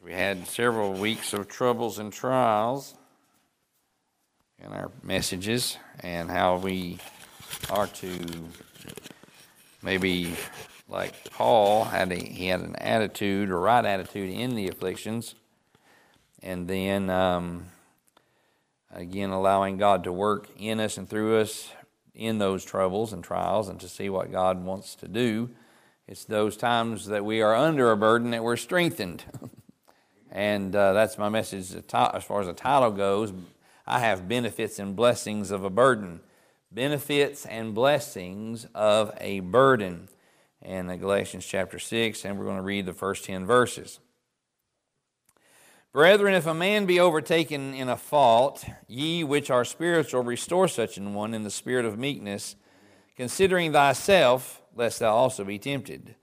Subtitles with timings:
[0.00, 2.94] We had several weeks of troubles and trials
[4.60, 6.98] in our messages, and how we
[7.68, 8.26] are to
[9.82, 10.36] maybe
[10.88, 15.34] like Paul had a, he had an attitude or right attitude in the afflictions,
[16.44, 17.66] and then um,
[18.94, 21.72] again allowing God to work in us and through us
[22.14, 25.50] in those troubles and trials, and to see what God wants to do.
[26.06, 29.24] It's those times that we are under a burden that we're strengthened.
[30.38, 33.32] And uh, that's my message as far as the title goes.
[33.84, 36.20] I have benefits and blessings of a burden.
[36.70, 40.08] Benefits and blessings of a burden.
[40.62, 43.98] And Galatians chapter 6, and we're going to read the first 10 verses.
[45.92, 50.98] Brethren, if a man be overtaken in a fault, ye which are spiritual, restore such
[50.98, 52.54] an one in the spirit of meekness,
[53.16, 56.14] considering thyself, lest thou also be tempted.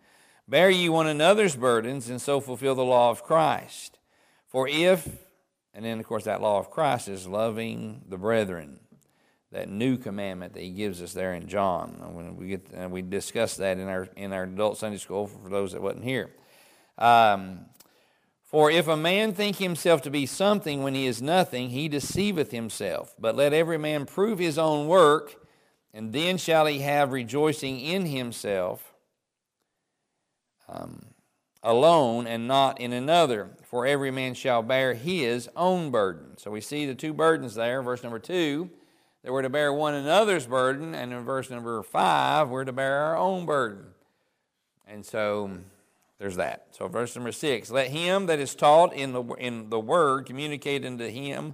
[0.48, 3.96] Bear ye one another's burdens, and so fulfill the law of Christ.
[4.56, 5.06] For if,
[5.74, 8.80] and then of course that law of Christ is loving the brethren,
[9.52, 11.98] that new commandment that he gives us there in John.
[12.14, 15.50] When we get, uh, we discussed that in our in our adult Sunday school for
[15.50, 16.30] those that wasn't here.
[16.98, 17.66] Um,
[18.46, 22.52] for if a man think himself to be something when he is nothing, he deceiveth
[22.52, 23.14] himself.
[23.20, 25.36] But let every man prove his own work,
[25.94, 28.94] and then shall he have rejoicing in himself.
[30.70, 31.08] Um,
[31.66, 36.38] alone and not in another, for every man shall bear his own burden.
[36.38, 37.82] So we see the two burdens there.
[37.82, 38.70] Verse number two,
[39.22, 43.00] that we're to bear one another's burden, and in verse number five, we're to bear
[43.00, 43.88] our own burden.
[44.88, 45.58] And so
[46.20, 46.68] there's that.
[46.72, 50.86] So verse number six, let him that is taught in the in the word communicate
[50.86, 51.54] unto him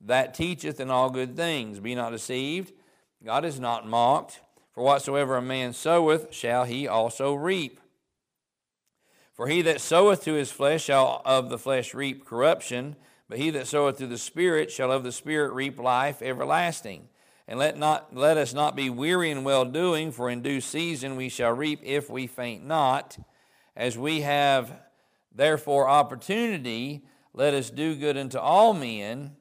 [0.00, 1.78] that teacheth in all good things.
[1.78, 2.72] Be not deceived.
[3.24, 4.40] God is not mocked.
[4.72, 7.79] For whatsoever a man soweth, shall he also reap.
[9.40, 12.94] For he that soweth to his flesh shall of the flesh reap corruption,
[13.26, 17.08] but he that soweth to the Spirit shall of the Spirit reap life everlasting.
[17.48, 21.16] And let, not, let us not be weary in well doing, for in due season
[21.16, 23.16] we shall reap if we faint not.
[23.74, 24.78] As we have
[25.34, 29.36] therefore opportunity, let us do good unto all men.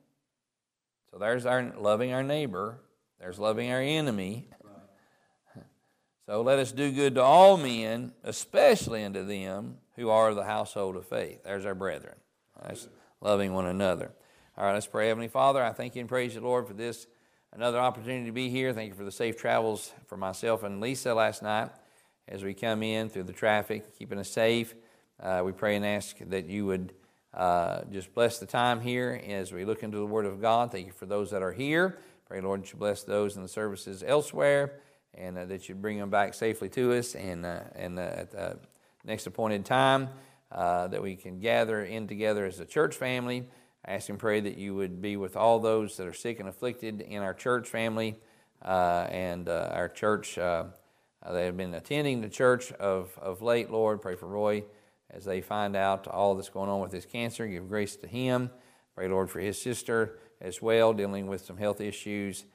[1.12, 2.79] So there's our loving our neighbor,
[3.19, 4.47] there's loving our enemy.
[6.25, 10.95] So let us do good to all men, especially unto them who are the household
[10.95, 11.43] of faith.
[11.43, 12.15] There's our brethren.
[12.63, 12.87] That's
[13.19, 14.11] loving one another.
[14.57, 15.09] All right, let's pray.
[15.09, 17.05] Heavenly Father, I thank you and praise you, Lord, for this
[17.53, 18.71] another opportunity to be here.
[18.71, 21.69] Thank you for the safe travels for myself and Lisa last night
[22.29, 24.73] as we come in through the traffic, keeping us safe.
[25.21, 26.93] Uh, we pray and ask that you would
[27.33, 30.71] uh, just bless the time here as we look into the Word of God.
[30.71, 31.97] Thank you for those that are here.
[32.25, 34.79] Pray, Lord, that you bless those in the services elsewhere
[35.13, 38.59] and uh, that you bring them back safely to us and, uh, and uh, the
[39.03, 40.09] next appointed time
[40.51, 43.47] uh, that we can gather in together as a church family.
[43.85, 46.49] I ask and pray that you would be with all those that are sick and
[46.49, 48.17] afflicted in our church family
[48.61, 50.73] uh, and uh, our church that
[51.23, 54.01] have been attending the church of, of late, Lord.
[54.01, 54.63] Pray for Roy
[55.09, 57.47] as they find out all that's going on with his cancer.
[57.47, 58.49] Give grace to him.
[58.95, 62.45] Pray, Lord, for his sister as well, dealing with some health issues.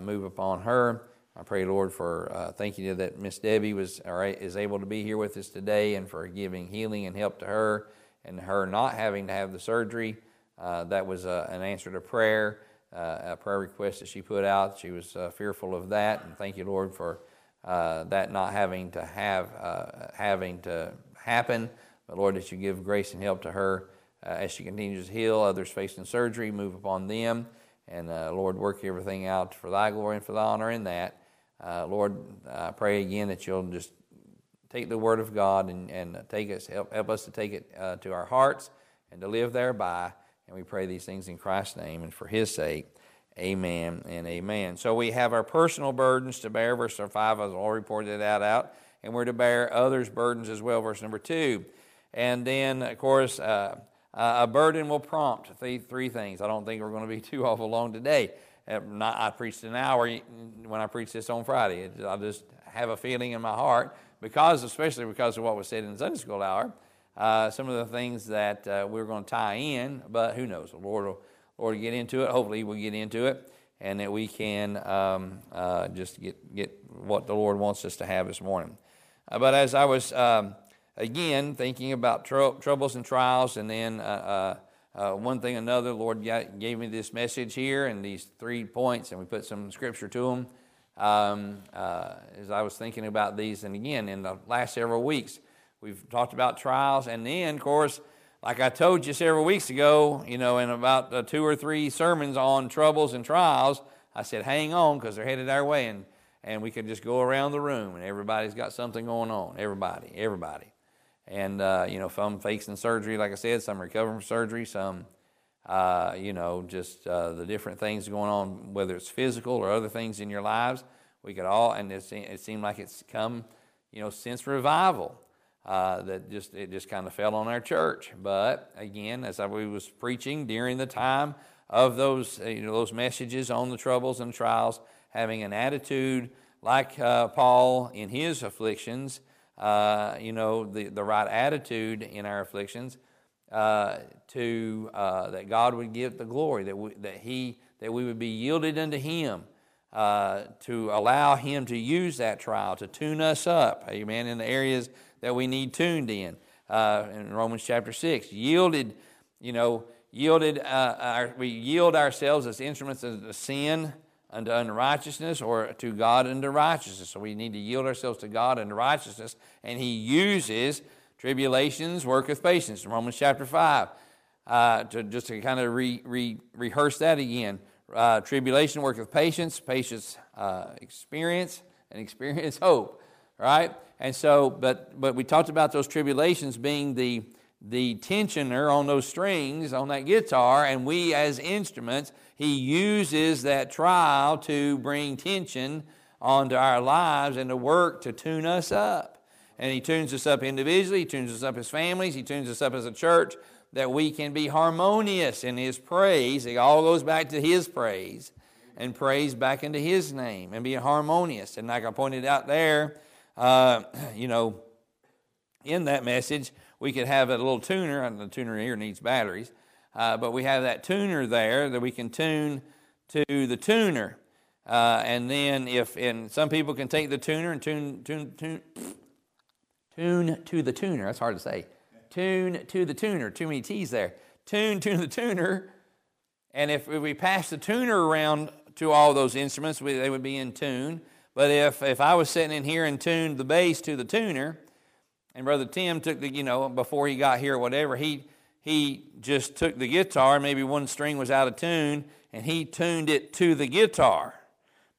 [0.00, 1.10] move upon her.
[1.40, 4.84] I pray, Lord, for uh, thank you that Miss Debbie was right, is able to
[4.84, 7.86] be here with us today, and for giving healing and help to her,
[8.26, 10.18] and her not having to have the surgery.
[10.58, 12.58] Uh, that was uh, an answer to prayer,
[12.94, 14.78] uh, a prayer request that she put out.
[14.78, 17.20] She was uh, fearful of that, and thank you, Lord, for
[17.64, 21.70] uh, that not having to have having to happen.
[22.06, 23.88] But Lord, that you give grace and help to her
[24.22, 26.50] as she continues to heal others facing surgery.
[26.50, 27.46] Move upon them.
[27.88, 31.16] And Lord, work everything out for thy glory and for thy honor in that.
[31.62, 32.16] Uh, Lord,
[32.48, 33.92] I pray again that you'll just
[34.70, 37.70] take the Word of God and, and take us, help, help us to take it
[37.78, 38.70] uh, to our hearts
[39.12, 40.12] and to live thereby.
[40.46, 42.86] And we pray these things in Christ's name and for His sake.
[43.38, 44.76] Amen and amen.
[44.76, 48.74] So we have our personal burdens to bear, verse 5, I've already reported that out.
[49.02, 51.64] And we're to bear others' burdens as well, verse number 2.
[52.12, 53.78] And then, of course, uh,
[54.12, 56.40] a burden will prompt three, three things.
[56.40, 58.32] I don't think we're going to be too awful long today.
[58.68, 60.08] Not, I preached an hour
[60.64, 61.90] when I preached this on Friday.
[62.06, 65.84] I just have a feeling in my heart because, especially because of what was said
[65.84, 66.72] in the Sunday school hour,
[67.16, 70.02] uh, some of the things that uh, we're going to tie in.
[70.08, 70.70] But who knows?
[70.70, 71.22] The Lord will,
[71.58, 72.30] Lord will get into it.
[72.30, 77.26] Hopefully, we'll get into it, and that we can um, uh, just get get what
[77.26, 78.76] the Lord wants us to have this morning.
[79.28, 80.54] Uh, but as I was um,
[80.96, 84.00] again thinking about tr- troubles and trials, and then
[84.94, 89.20] uh, one thing another, Lord gave me this message here and these three points, and
[89.20, 90.46] we put some scripture to them.
[90.96, 95.38] Um, uh, as I was thinking about these, and again, in the last several weeks,
[95.80, 98.00] we've talked about trials, and then, of course,
[98.42, 101.90] like I told you several weeks ago, you know, in about uh, two or three
[101.90, 103.82] sermons on troubles and trials,
[104.14, 105.88] I said, hang on because they're headed our way.
[105.88, 106.06] And,
[106.42, 109.56] and we can just go around the room and everybody's got something going on.
[109.58, 110.72] Everybody, everybody.
[111.26, 115.06] And, uh, you know, some facing surgery, like I said, some recovering from surgery, some,
[115.66, 119.88] uh, you know, just uh, the different things going on, whether it's physical or other
[119.88, 120.82] things in your lives.
[121.22, 123.44] We could all, and it, it seemed like it's come,
[123.92, 125.20] you know, since revival.
[125.66, 128.12] Uh, that just it just kind of fell on our church.
[128.20, 131.34] But again, as I was preaching during the time
[131.68, 134.80] of those you know those messages on the troubles and trials,
[135.10, 136.30] having an attitude
[136.62, 139.20] like uh, Paul in his afflictions,
[139.60, 142.96] uh, you know the the right attitude in our afflictions,
[143.52, 143.98] uh,
[144.28, 148.18] to uh, that God would give the glory that we, that he that we would
[148.18, 149.44] be yielded unto Him.
[149.92, 154.46] Uh, to allow him to use that trial to tune us up, amen, in the
[154.46, 154.88] areas
[155.20, 156.36] that we need tuned in.
[156.68, 158.94] Uh, in Romans chapter 6, yielded,
[159.40, 159.82] you know,
[160.12, 163.92] yielded, uh, our, we yield ourselves as instruments of sin
[164.32, 167.10] unto unrighteousness or to God unto righteousness.
[167.10, 170.82] So we need to yield ourselves to God unto righteousness, and He uses
[171.18, 172.86] tribulations, worketh patience.
[172.86, 173.88] Romans chapter 5.
[174.46, 177.60] Uh, to just to kind of re, re, rehearse that again.
[177.94, 183.00] Uh, tribulation worketh patience, patience uh, experience, and experience hope
[183.40, 183.74] right?
[183.98, 187.22] And so, but but we talked about those tribulations being the
[187.62, 193.70] the tensioner on those strings on that guitar, and we as instruments, he uses that
[193.70, 195.82] trial to bring tension
[196.20, 199.24] onto our lives and to work to tune us up.
[199.58, 202.62] And he tunes us up individually, he tunes us up as families, he tunes us
[202.62, 203.34] up as a church
[203.72, 206.46] that we can be harmonious in his praise.
[206.46, 208.32] It all goes back to his praise
[208.76, 211.56] and praise back into his name and be harmonious.
[211.56, 212.96] And like I pointed out there,
[213.36, 213.82] uh,
[214.16, 214.62] you know,
[215.62, 219.52] in that message, we could have a little tuner, and the tuner here needs batteries,
[219.94, 222.62] uh, but we have that tuner there that we can tune
[223.08, 224.16] to the tuner.
[224.66, 228.60] Uh, and then if, and some people can take the tuner and tune, tune, tune,
[229.94, 231.04] tune to the tuner.
[231.04, 231.66] That's hard to say.
[232.08, 233.30] Tune to the tuner.
[233.30, 234.14] Too many T's there.
[234.46, 235.70] Tune to the tuner.
[236.52, 240.36] And if, we pass the tuner around to all those instruments, we, they would be
[240.36, 241.00] in tune.
[241.34, 244.58] But if, if I was sitting in here and tuned the bass to the tuner,
[245.34, 248.24] and Brother Tim took the, you know, before he got here or whatever, he,
[248.60, 253.08] he just took the guitar, maybe one string was out of tune, and he tuned
[253.08, 254.34] it to the guitar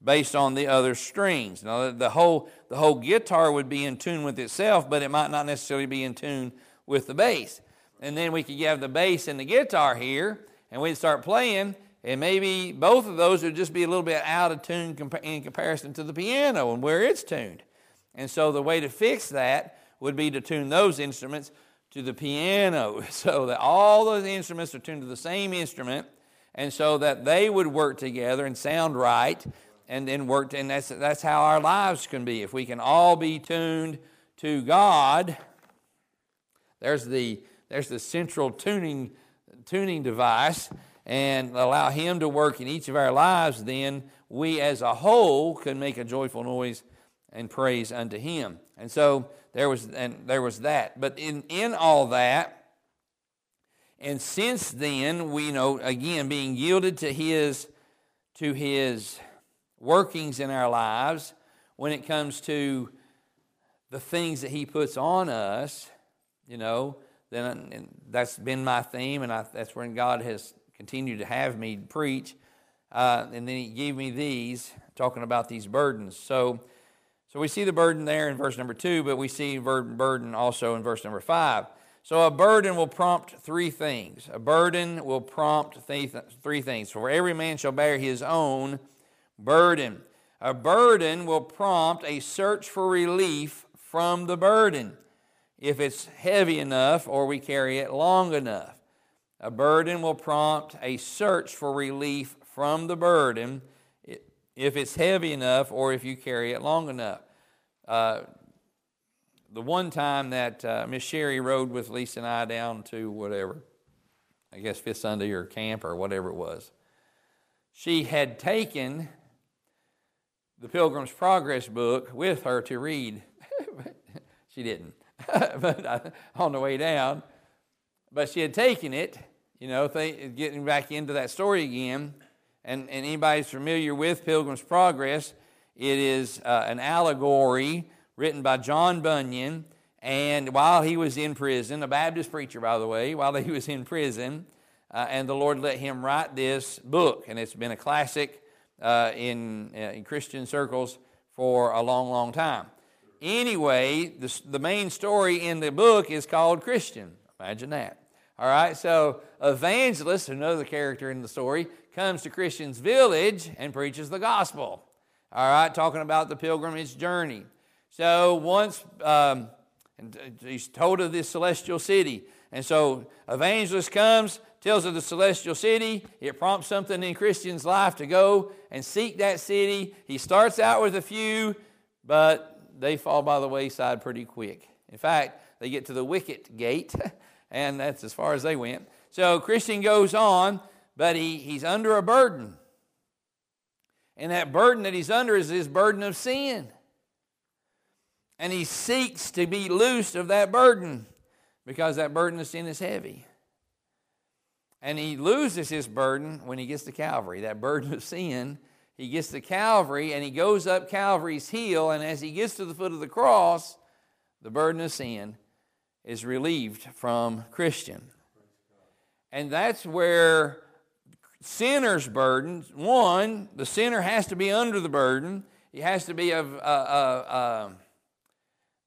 [0.04, 1.64] based on the other strings.
[1.64, 5.30] Now, the whole, the whole guitar would be in tune with itself, but it might
[5.30, 6.52] not necessarily be in tune
[6.86, 7.62] with the bass.
[8.00, 10.40] And then we could have the bass and the guitar here,
[10.72, 14.24] and we'd start playing, and maybe both of those would just be a little bit
[14.26, 17.62] out of tune in comparison to the piano and where it's tuned.
[18.16, 21.52] And so the way to fix that would be to tune those instruments
[21.92, 23.02] to the piano.
[23.10, 26.08] So that all those instruments are tuned to the same instrument
[26.54, 29.46] and so that they would work together and sound right
[29.88, 32.42] and then work and that's that's how our lives can be.
[32.42, 34.00] If we can all be tuned
[34.38, 35.38] to God
[36.82, 39.12] there's the there's the central tuning
[39.66, 40.70] tuning device
[41.06, 45.56] and allow Him to work in each of our lives, then we as a whole
[45.56, 46.84] can make a joyful noise
[47.32, 48.60] and praise unto Him.
[48.78, 51.00] And so there was, and there was that.
[51.00, 52.58] But in, in all that,
[54.00, 57.68] and since then, we know, again, being yielded to His,
[58.36, 59.20] to His
[59.80, 61.34] workings in our lives,
[61.76, 62.90] when it comes to
[63.92, 65.90] the things that He puts on us,
[66.48, 66.98] you know,
[67.30, 71.78] then that's been my theme, and I, that's when God has continued to have me
[71.78, 72.36] preach.
[72.92, 76.18] Uh, and then he gave me these, talking about these burdens.
[76.18, 76.60] So,
[77.32, 80.76] so we see the burden there in verse number two, but we see burden also
[80.76, 81.66] in verse number five.
[82.04, 84.28] So a burden will prompt three things.
[84.34, 86.92] A burden will prompt three things.
[86.92, 88.80] For every man shall bear his own
[89.40, 90.02] burden.
[90.42, 94.98] A burden will prompt a search for relief from the burden
[95.58, 98.76] if it's heavy enough or we carry it long enough.
[99.40, 103.62] A burden will prompt a search for relief from the burden
[104.56, 107.22] if it's heavy enough or if you carry it long enough.
[107.88, 108.22] Uh,
[109.52, 113.64] the one time that uh, Miss Sherry rode with Lisa and I down to whatever,
[114.54, 116.72] I guess Fifth Sunday or camp or whatever it was,
[117.74, 119.10] she had taken
[120.60, 123.24] the Pilgrim's Progress book with her to read.
[124.48, 124.94] she didn't,
[125.34, 126.00] but uh,
[126.36, 127.24] on the way down,
[128.12, 129.18] but she had taken it
[129.62, 132.16] you know, th- getting back into that story again,
[132.64, 135.34] and, and anybody's familiar with Pilgrim's Progress,
[135.76, 139.66] it is uh, an allegory written by John Bunyan,
[140.02, 143.68] And while he was in prison, a Baptist preacher, by the way, while he was
[143.68, 144.46] in prison,
[144.92, 147.26] uh, and the Lord let him write this book.
[147.28, 148.42] And it's been a classic
[148.82, 150.98] uh, in, uh, in Christian circles
[151.36, 152.66] for a long, long time.
[153.22, 157.14] Anyway, the, the main story in the book is called Christian.
[157.40, 158.01] Imagine that.
[158.42, 164.10] All right, so evangelist, another character in the story, comes to Christian's village and preaches
[164.10, 164.84] the gospel.
[165.32, 167.46] All right, talking about the pilgrimage journey.
[167.92, 169.50] So once um,
[170.44, 176.04] he's told of this celestial city, and so evangelist comes, tells of the celestial city.
[176.20, 179.94] It prompts something in Christian's life to go and seek that city.
[180.08, 181.56] He starts out with a few,
[182.04, 184.68] but they fall by the wayside pretty quick.
[184.92, 186.96] In fact, they get to the wicket gate.
[187.52, 188.88] and that's as far as they went.
[189.12, 190.62] So Christian goes on,
[190.96, 192.56] but he, he's under a burden.
[194.16, 196.70] And that burden that he's under is his burden of sin.
[198.40, 201.06] And he seeks to be loosed of that burden
[201.66, 203.26] because that burden of sin is heavy.
[204.82, 207.42] And he loses his burden when he gets to Calvary.
[207.42, 208.58] That burden of sin,
[208.98, 211.92] he gets to Calvary and he goes up Calvary's hill.
[211.92, 213.78] And as he gets to the foot of the cross,
[214.42, 215.38] the burden of sin
[216.04, 218.02] is relieved from Christian.
[219.32, 220.62] And that's where
[221.42, 225.44] sinner's burden, one, the sinner has to be under the burden.
[225.72, 227.70] He has to be of, uh, uh, uh,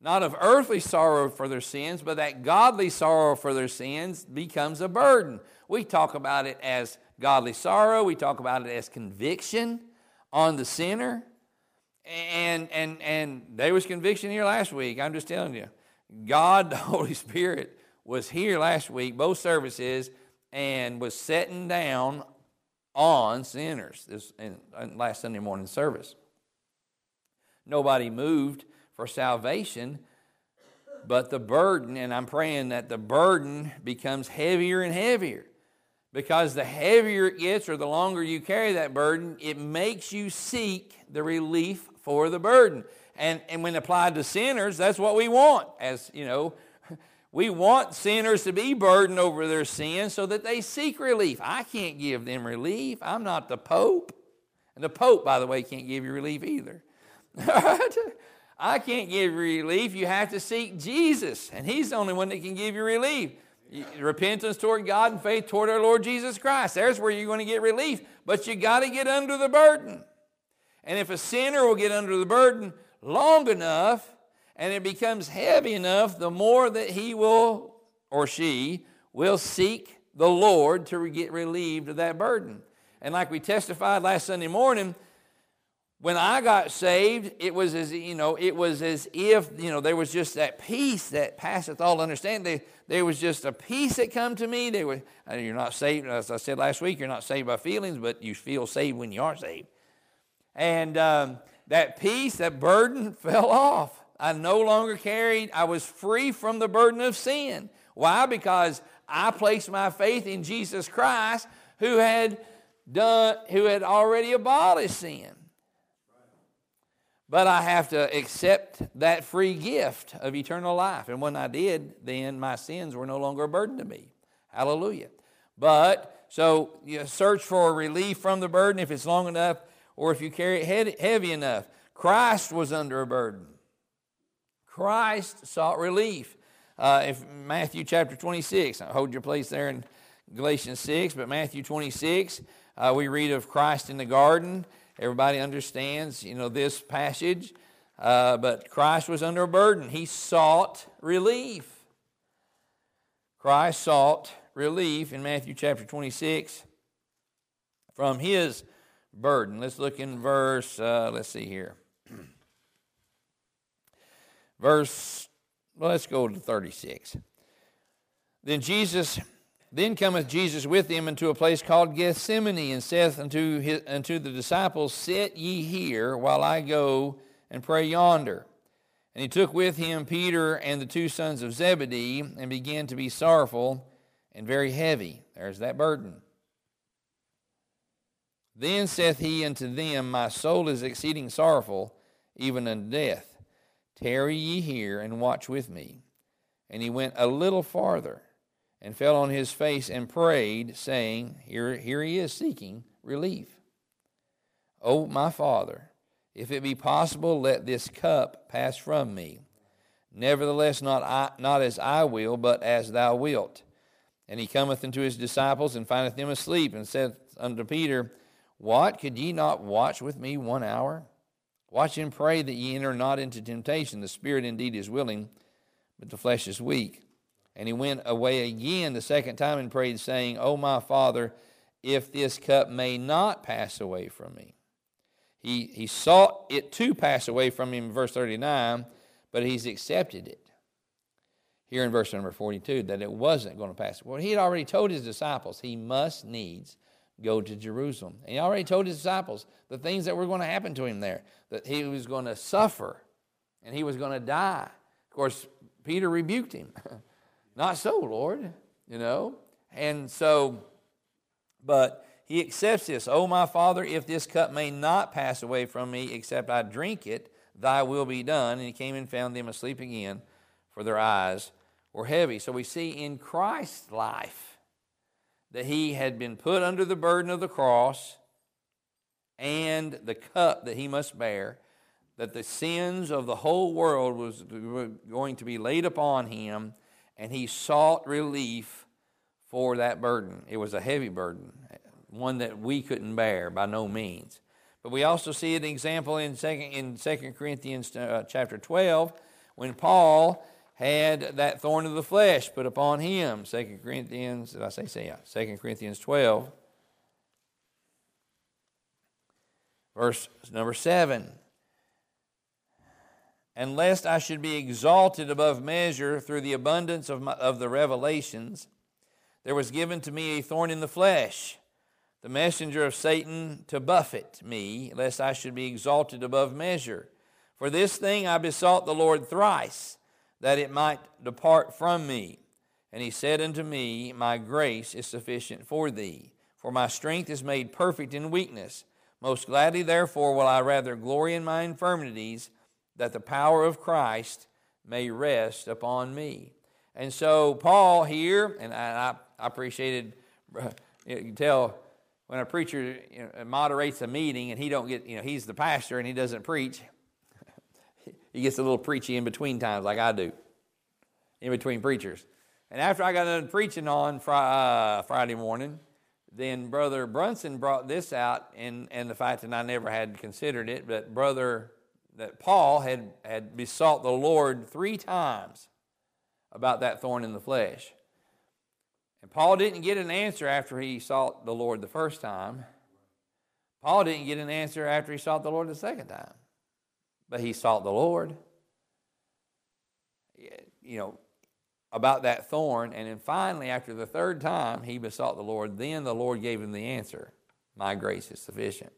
[0.00, 4.80] not of earthly sorrow for their sins, but that godly sorrow for their sins becomes
[4.80, 5.40] a burden.
[5.66, 9.80] We talk about it as godly sorrow, we talk about it as conviction
[10.32, 11.24] on the sinner.
[12.04, 15.00] And, and, and there was conviction here last week.
[15.00, 15.68] I'm just telling you.
[16.26, 20.10] God, the Holy Spirit, was here last week, both services,
[20.52, 22.22] and was setting down
[22.94, 26.14] on sinners this in, in last Sunday morning service.
[27.66, 29.98] Nobody moved for salvation,
[31.06, 35.46] but the burden, and I'm praying that the burden becomes heavier and heavier.
[36.12, 40.30] Because the heavier it gets, or the longer you carry that burden, it makes you
[40.30, 42.84] seek the relief for the burden.
[43.16, 45.68] And, and when applied to sinners, that's what we want.
[45.80, 46.54] As you know,
[47.32, 51.40] we want sinners to be burdened over their sins so that they seek relief.
[51.42, 52.98] I can't give them relief.
[53.02, 54.12] I'm not the Pope.
[54.74, 56.82] And the Pope, by the way, can't give you relief either.
[58.58, 59.94] I can't give you relief.
[59.94, 63.32] You have to seek Jesus, and He's the only one that can give you relief.
[63.98, 66.74] Repentance toward God and faith toward our Lord Jesus Christ.
[66.74, 68.02] There's where you're going to get relief.
[68.24, 70.04] But you got to get under the burden.
[70.84, 72.72] And if a sinner will get under the burden,
[73.04, 74.10] long enough
[74.56, 77.74] and it becomes heavy enough, the more that he will
[78.10, 82.62] or she will seek the Lord to get relieved of that burden.
[83.02, 84.94] And like we testified last Sunday morning,
[86.00, 89.80] when I got saved, it was as you know, it was as if you know
[89.80, 92.60] there was just that peace that passeth all understanding.
[92.88, 94.68] There was just a peace that come to me.
[94.68, 96.98] They were, you're not saved, as I said last week.
[96.98, 99.68] You're not saved by feelings, but you feel saved when you are saved.
[100.54, 104.02] And um, that peace, that burden fell off.
[104.18, 107.68] I no longer carried, I was free from the burden of sin.
[107.94, 108.26] Why?
[108.26, 111.46] Because I placed my faith in Jesus Christ
[111.78, 112.38] who had
[112.90, 115.30] done who had already abolished sin.
[117.28, 121.08] But I have to accept that free gift of eternal life.
[121.08, 124.12] And when I did, then my sins were no longer a burden to me.
[124.52, 125.08] Hallelujah.
[125.58, 129.58] But so you search for relief from the burden if it's long enough
[129.96, 131.68] or if you carry it heavy enough.
[131.94, 133.46] Christ was under a burden.
[134.66, 136.36] Christ sought relief.
[136.76, 139.84] Uh, if Matthew chapter 26, hold your place there in
[140.34, 142.42] Galatians 6, but Matthew 26,
[142.76, 144.66] uh, we read of Christ in the garden.
[144.98, 147.54] Everybody understands, you know, this passage.
[147.98, 149.88] Uh, but Christ was under a burden.
[149.88, 151.70] He sought relief.
[153.38, 156.64] Christ sought relief in Matthew chapter 26
[157.94, 158.64] from his
[159.20, 159.60] burden.
[159.60, 161.74] Let's look in verse, uh, let's see here.
[164.60, 165.28] verse,
[165.76, 167.16] well, let's go to 36.
[168.42, 169.18] Then Jesus,
[169.72, 174.18] then cometh Jesus with him into a place called Gethsemane, and saith unto, his, unto
[174.18, 178.46] the disciples, Sit ye here while I go and pray yonder.
[179.14, 182.96] And he took with him Peter and the two sons of Zebedee, and began to
[182.96, 183.86] be sorrowful
[184.32, 185.22] and very heavy.
[185.34, 186.20] There's that burden.
[188.56, 191.94] Then saith he unto them, My soul is exceeding sorrowful,
[192.36, 193.36] even unto death.
[193.96, 196.02] Tarry ye here and watch with me.
[196.70, 198.22] And he went a little farther
[198.80, 203.48] and fell on his face and prayed, saying, Here, here he is seeking relief.
[204.82, 205.90] O my Father,
[206.34, 209.40] if it be possible, let this cup pass from me.
[210.12, 213.62] Nevertheless, not, I, not as I will, but as thou wilt.
[214.28, 218.12] And he cometh unto his disciples and findeth them asleep, and saith unto Peter,
[218.58, 221.04] What, could ye not watch with me one hour?
[221.70, 224.00] Watch and pray that ye enter not into temptation.
[224.00, 225.28] The spirit indeed is willing,
[225.98, 227.02] but the flesh is weak.
[227.56, 231.32] And he went away again the second time and prayed, saying, O my Father,
[231.82, 234.54] if this cup may not pass away from me.
[235.40, 238.86] He, he sought it to pass away from him in verse 39,
[239.30, 240.50] but he's accepted it.
[241.66, 244.02] Here in verse number 42, that it wasn't going to pass.
[244.02, 246.76] Well, he had already told his disciples he must needs
[247.22, 248.14] go to Jerusalem.
[248.24, 251.00] And he already told his disciples the things that were going to happen to him
[251.00, 252.96] there, that he was going to suffer
[253.62, 254.68] and he was going to die.
[255.10, 255.46] Of course,
[255.84, 256.72] Peter rebuked him.
[257.56, 258.52] Not so, Lord,
[258.88, 259.36] you know.
[259.72, 260.62] And so,
[261.64, 263.08] but he accepts this.
[263.08, 267.06] Oh, my Father, if this cup may not pass away from me except I drink
[267.06, 268.58] it, Thy will be done.
[268.58, 270.22] And he came and found them asleep again,
[270.72, 271.52] for their eyes
[271.92, 272.38] were heavy.
[272.38, 274.53] So we see in Christ's life
[275.54, 278.16] that he had been put under the burden of the cross
[279.38, 281.58] and the cup that he must bear,
[282.16, 286.74] that the sins of the whole world was going to be laid upon him,
[287.16, 288.84] and he sought relief
[289.48, 290.42] for that burden.
[290.48, 291.52] It was a heavy burden,
[292.10, 294.40] one that we couldn't bear by no means.
[294.82, 299.12] But we also see an example in second in Second Corinthians uh, chapter twelve
[299.54, 303.44] when Paul had that thorn of the flesh put upon him.
[303.44, 305.16] Second Corinthians, did I say say yeah?
[305.24, 306.50] Second Corinthians twelve,
[309.96, 311.32] verse number seven.
[313.56, 317.68] And lest I should be exalted above measure through the abundance of, my, of the
[317.68, 318.66] revelations,
[319.44, 321.58] there was given to me a thorn in the flesh
[322.24, 327.10] the messenger of Satan to buffet me, lest I should be exalted above measure.
[327.58, 329.98] For this thing I besought the Lord thrice,
[330.44, 332.38] that it might depart from me.
[332.92, 337.42] And he said unto me, My grace is sufficient for thee, for my strength is
[337.42, 338.84] made perfect in weakness.
[339.22, 342.50] Most gladly, therefore, will I rather glory in my infirmities,
[342.96, 344.46] that the power of Christ
[344.86, 346.52] may rest upon me.
[346.94, 350.12] And so, Paul here, and I, I appreciated,
[351.06, 351.78] you can tell
[352.26, 355.46] when a preacher you know, moderates a meeting and he don't get, you know, he's
[355.46, 356.82] the pastor and he doesn't preach,
[358.34, 360.32] he gets a little preachy in between times, like I do,
[361.40, 362.26] in between preachers.
[362.70, 365.78] And after I got done preaching on fr- uh, Friday morning,
[366.32, 370.68] then Brother Brunson brought this out, and, and the fact that I never had considered
[370.68, 371.70] it, but Brother
[372.16, 375.68] that Paul had, had besought the Lord three times
[376.52, 377.92] about that thorn in the flesh.
[379.22, 382.64] And Paul didn't get an answer after he sought the Lord the first time.
[383.82, 386.34] Paul didn't get an answer after he sought the Lord the second time.
[387.34, 388.36] But he sought the Lord,
[390.80, 391.18] you know,
[391.90, 392.92] about that thorn.
[392.92, 395.76] And then finally, after the third time, he besought the Lord.
[395.76, 397.32] Then the Lord gave him the answer
[397.76, 398.92] My grace is sufficient.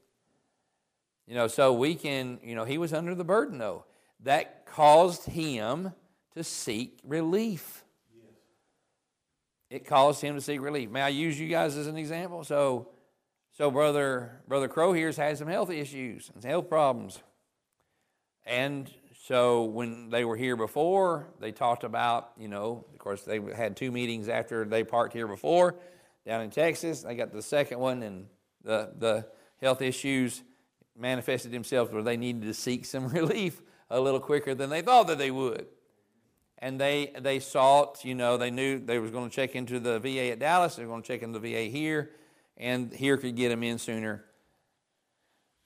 [1.27, 3.87] You know, so we can, you know, he was under the burden though.
[4.25, 5.95] That caused him
[6.35, 7.87] to seek relief
[9.71, 10.91] it caused him to seek relief.
[10.91, 12.45] May I use you guys as an example?
[12.45, 12.91] So,
[13.53, 17.23] so brother brother Crow here's had some health issues and health problems,
[18.47, 18.91] and
[19.25, 23.77] so when they were here before, they talked about you know, of course they had
[23.77, 25.77] two meetings after they parked here before,
[26.25, 27.03] down in Texas.
[27.03, 28.27] They got the second one, and
[28.63, 29.27] the the
[29.61, 30.43] health issues
[30.99, 35.07] manifested themselves where they needed to seek some relief a little quicker than they thought
[35.09, 35.67] that they would
[36.59, 39.99] and they they sought, you know, they knew they was going to check into the
[39.99, 42.11] VA at Dallas, they were going to check into the VA here,
[42.57, 44.25] and here could get them in sooner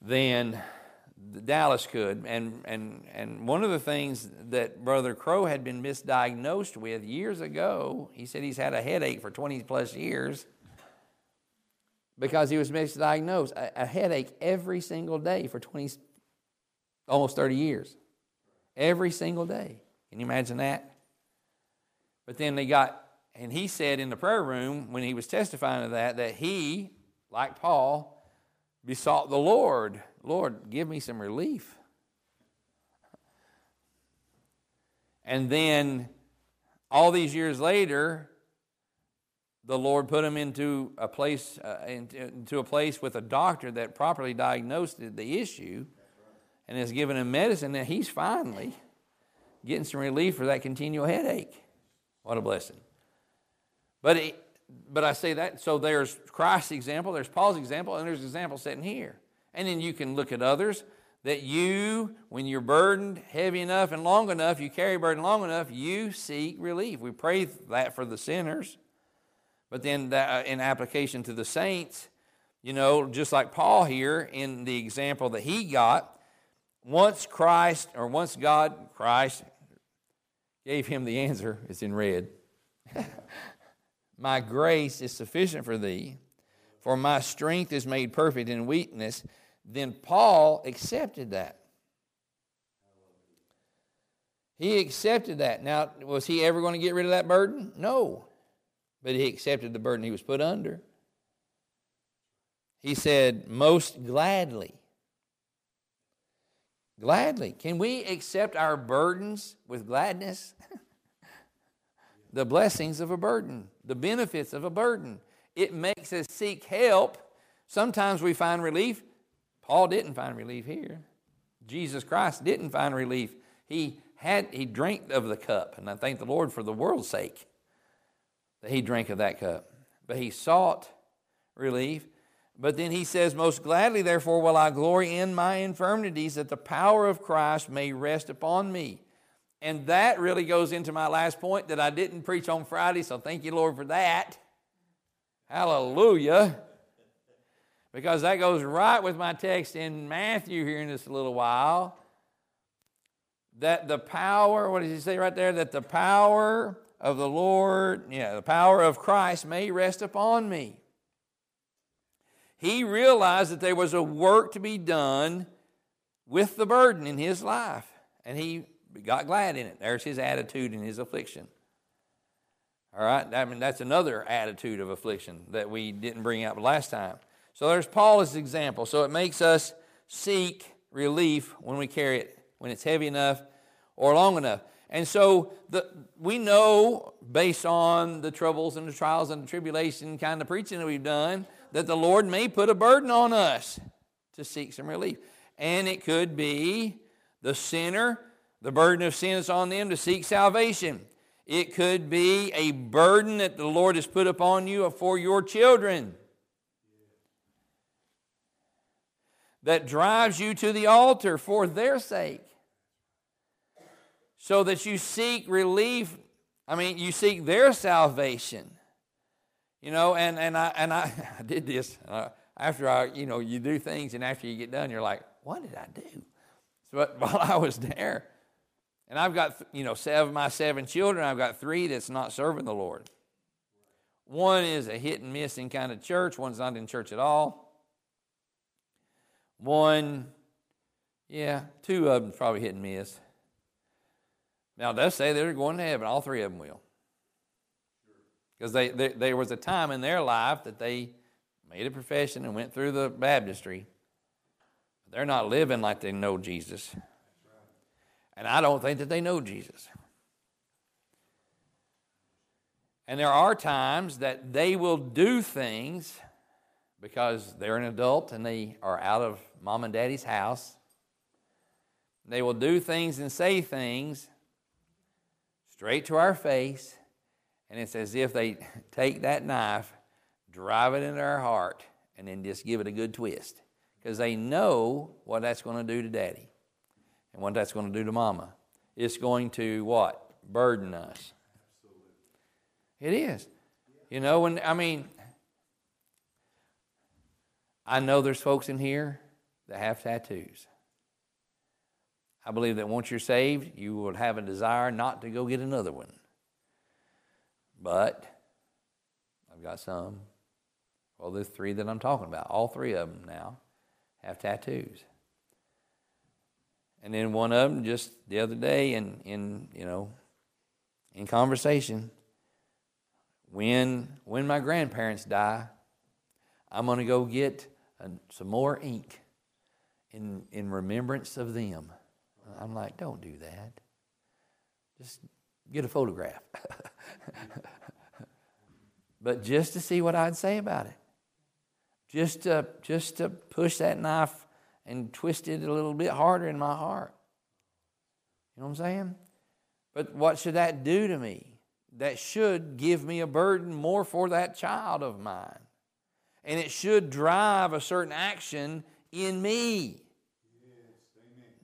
[0.01, 0.61] than
[1.45, 2.23] Dallas could.
[2.25, 7.41] And and and one of the things that Brother Crow had been misdiagnosed with years
[7.41, 10.45] ago, he said he's had a headache for 20 plus years
[12.19, 13.51] because he was misdiagnosed.
[13.53, 15.89] A, a headache every single day for 20
[17.07, 17.95] almost 30 years.
[18.75, 19.81] Every single day.
[20.09, 20.95] Can you imagine that?
[22.25, 23.03] But then they got,
[23.35, 26.91] and he said in the prayer room when he was testifying to that, that he,
[27.29, 28.20] like Paul,
[28.85, 31.75] besought the Lord, Lord, give me some relief.
[35.23, 36.09] And then
[36.89, 38.29] all these years later,
[39.65, 43.95] the Lord put him into a place uh, into a place with a doctor that
[43.95, 45.85] properly diagnosed the issue,
[46.67, 47.75] and has given him medicine.
[47.75, 48.73] And he's finally
[49.65, 51.53] getting some relief for that continual headache.
[52.23, 52.77] What a blessing.
[54.01, 54.43] But, it,
[54.91, 58.83] but I say that, so there's Christ's example, there's Paul's example, and there's example sitting
[58.83, 59.15] here.
[59.53, 60.83] And then you can look at others
[61.23, 65.67] that you, when you're burdened heavy enough and long enough, you carry burden long enough,
[65.69, 66.99] you seek relief.
[66.99, 68.77] We pray that for the sinners.
[69.69, 72.09] But then that, uh, in application to the saints,
[72.61, 76.17] you know, just like Paul here in the example that he got,
[76.83, 79.43] once Christ, or once God, Christ,
[80.65, 82.29] gave him the answer, it's in red.
[84.21, 86.17] my grace is sufficient for thee,
[86.81, 89.23] for my strength is made perfect in weakness.
[89.65, 91.57] Then Paul accepted that.
[94.57, 95.63] He accepted that.
[95.63, 97.73] Now, was he ever going to get rid of that burden?
[97.75, 98.25] No.
[99.01, 100.81] But he accepted the burden he was put under.
[102.83, 104.75] He said, most gladly.
[106.99, 107.53] Gladly.
[107.53, 110.53] Can we accept our burdens with gladness?
[112.33, 115.19] The blessings of a burden, the benefits of a burden.
[115.55, 117.17] It makes us seek help.
[117.67, 119.03] Sometimes we find relief.
[119.61, 121.01] Paul didn't find relief here.
[121.67, 123.35] Jesus Christ didn't find relief.
[123.67, 127.07] He had he drank of the cup, and I thank the Lord for the world's
[127.07, 127.47] sake
[128.61, 129.71] that he drank of that cup.
[130.07, 130.89] But he sought
[131.55, 132.07] relief.
[132.57, 136.57] But then he says, Most gladly, therefore, will I glory in my infirmities, that the
[136.57, 139.01] power of Christ may rest upon me.
[139.61, 143.19] And that really goes into my last point that I didn't preach on Friday, so
[143.19, 144.37] thank you, Lord, for that.
[145.49, 146.57] Hallelujah.
[147.93, 151.97] Because that goes right with my text in Matthew here in just a little while.
[153.59, 155.51] That the power, what does he say right there?
[155.51, 160.79] That the power of the Lord, yeah, the power of Christ may rest upon me.
[162.57, 165.47] He realized that there was a work to be done
[166.25, 167.85] with the burden in his life.
[168.23, 168.65] And he
[169.05, 169.79] got glad in it.
[169.79, 171.47] There's his attitude in his affliction.
[172.97, 176.89] All right, I mean that's another attitude of affliction that we didn't bring up last
[176.91, 177.17] time.
[177.53, 178.85] So there's Paul's example.
[178.85, 179.73] So it makes us
[180.07, 183.41] seek relief when we carry it, when it's heavy enough
[183.95, 184.61] or long enough.
[184.89, 185.87] And so the,
[186.19, 190.79] we know, based on the troubles and the trials and the tribulation kind of preaching
[190.79, 193.79] that we've done, that the Lord may put a burden on us
[194.35, 195.17] to seek some relief.
[195.57, 196.99] And it could be
[197.41, 198.19] the sinner
[198.61, 201.01] the burden of sin is on them to seek salvation.
[201.45, 206.15] It could be a burden that the Lord has put upon you for your children
[209.63, 212.41] that drives you to the altar for their sake.
[214.37, 216.17] So that you seek relief.
[216.67, 218.69] I mean, you seek their salvation.
[219.81, 221.97] You know, and, and, I, and I, I did this.
[222.07, 225.21] Uh, after I, you know, you do things and after you get done, you're like,
[225.43, 226.21] what did I do?
[226.91, 228.25] But while I was there,
[229.11, 232.63] and I've got, you know, seven my seven children, I've got three that's not serving
[232.63, 233.09] the Lord.
[234.25, 237.19] One is a hit and miss in kind of church, one's not in church at
[237.19, 237.75] all.
[239.59, 240.27] One,
[241.27, 243.19] yeah, two of them probably hit and miss.
[244.77, 246.79] Now, they'll say they're going to heaven, all three of them will.
[248.57, 251.09] Because they, they, there was a time in their life that they
[251.69, 253.87] made a profession and went through the baptistry.
[255.11, 256.95] They're not living like they know Jesus.
[258.37, 259.87] And I don't think that they know Jesus.
[263.07, 266.17] And there are times that they will do things
[267.01, 270.77] because they're an adult and they are out of mom and daddy's house.
[272.25, 274.29] They will do things and say things
[275.69, 276.95] straight to our face,
[277.69, 278.57] and it's as if they
[278.91, 279.91] take that knife,
[280.51, 281.83] drive it into our heart,
[282.17, 283.61] and then just give it a good twist
[283.97, 286.50] because they know what that's going to do to daddy
[287.33, 288.53] and what that's going to do to mama.
[288.95, 290.21] It's going to what?
[290.51, 291.33] Burden us.
[292.99, 293.47] It is.
[294.09, 295.07] You know, when I mean,
[297.85, 299.19] I know there's folks in here
[299.67, 300.67] that have tattoos.
[302.45, 305.59] I believe that once you're saved, you will have a desire not to go get
[305.59, 306.11] another one.
[307.81, 308.25] But
[309.53, 310.21] I've got some.
[311.17, 312.47] Well, there's three that I'm talking about.
[312.49, 313.59] All three of them now
[314.23, 315.03] have tattoos.
[317.03, 320.11] And then one of them just the other day in, in you know,
[321.13, 322.11] in conversation,
[323.51, 325.67] when, when my grandparents die,
[326.71, 327.67] I'm going to go get
[327.99, 329.19] a, some more ink
[330.11, 331.91] in, in remembrance of them.
[332.59, 333.73] I'm like, don't do that.
[334.97, 335.19] Just
[335.71, 336.41] get a photograph.
[339.21, 340.93] but just to see what I'd say about it.
[342.09, 344.40] Just to, just to push that knife
[344.85, 347.13] and twisted a little bit harder in my heart.
[348.55, 349.15] You know what I'm saying?
[349.93, 351.47] But what should that do to me?
[351.97, 355.59] That should give me a burden more for that child of mine.
[356.43, 360.01] And it should drive a certain action in me.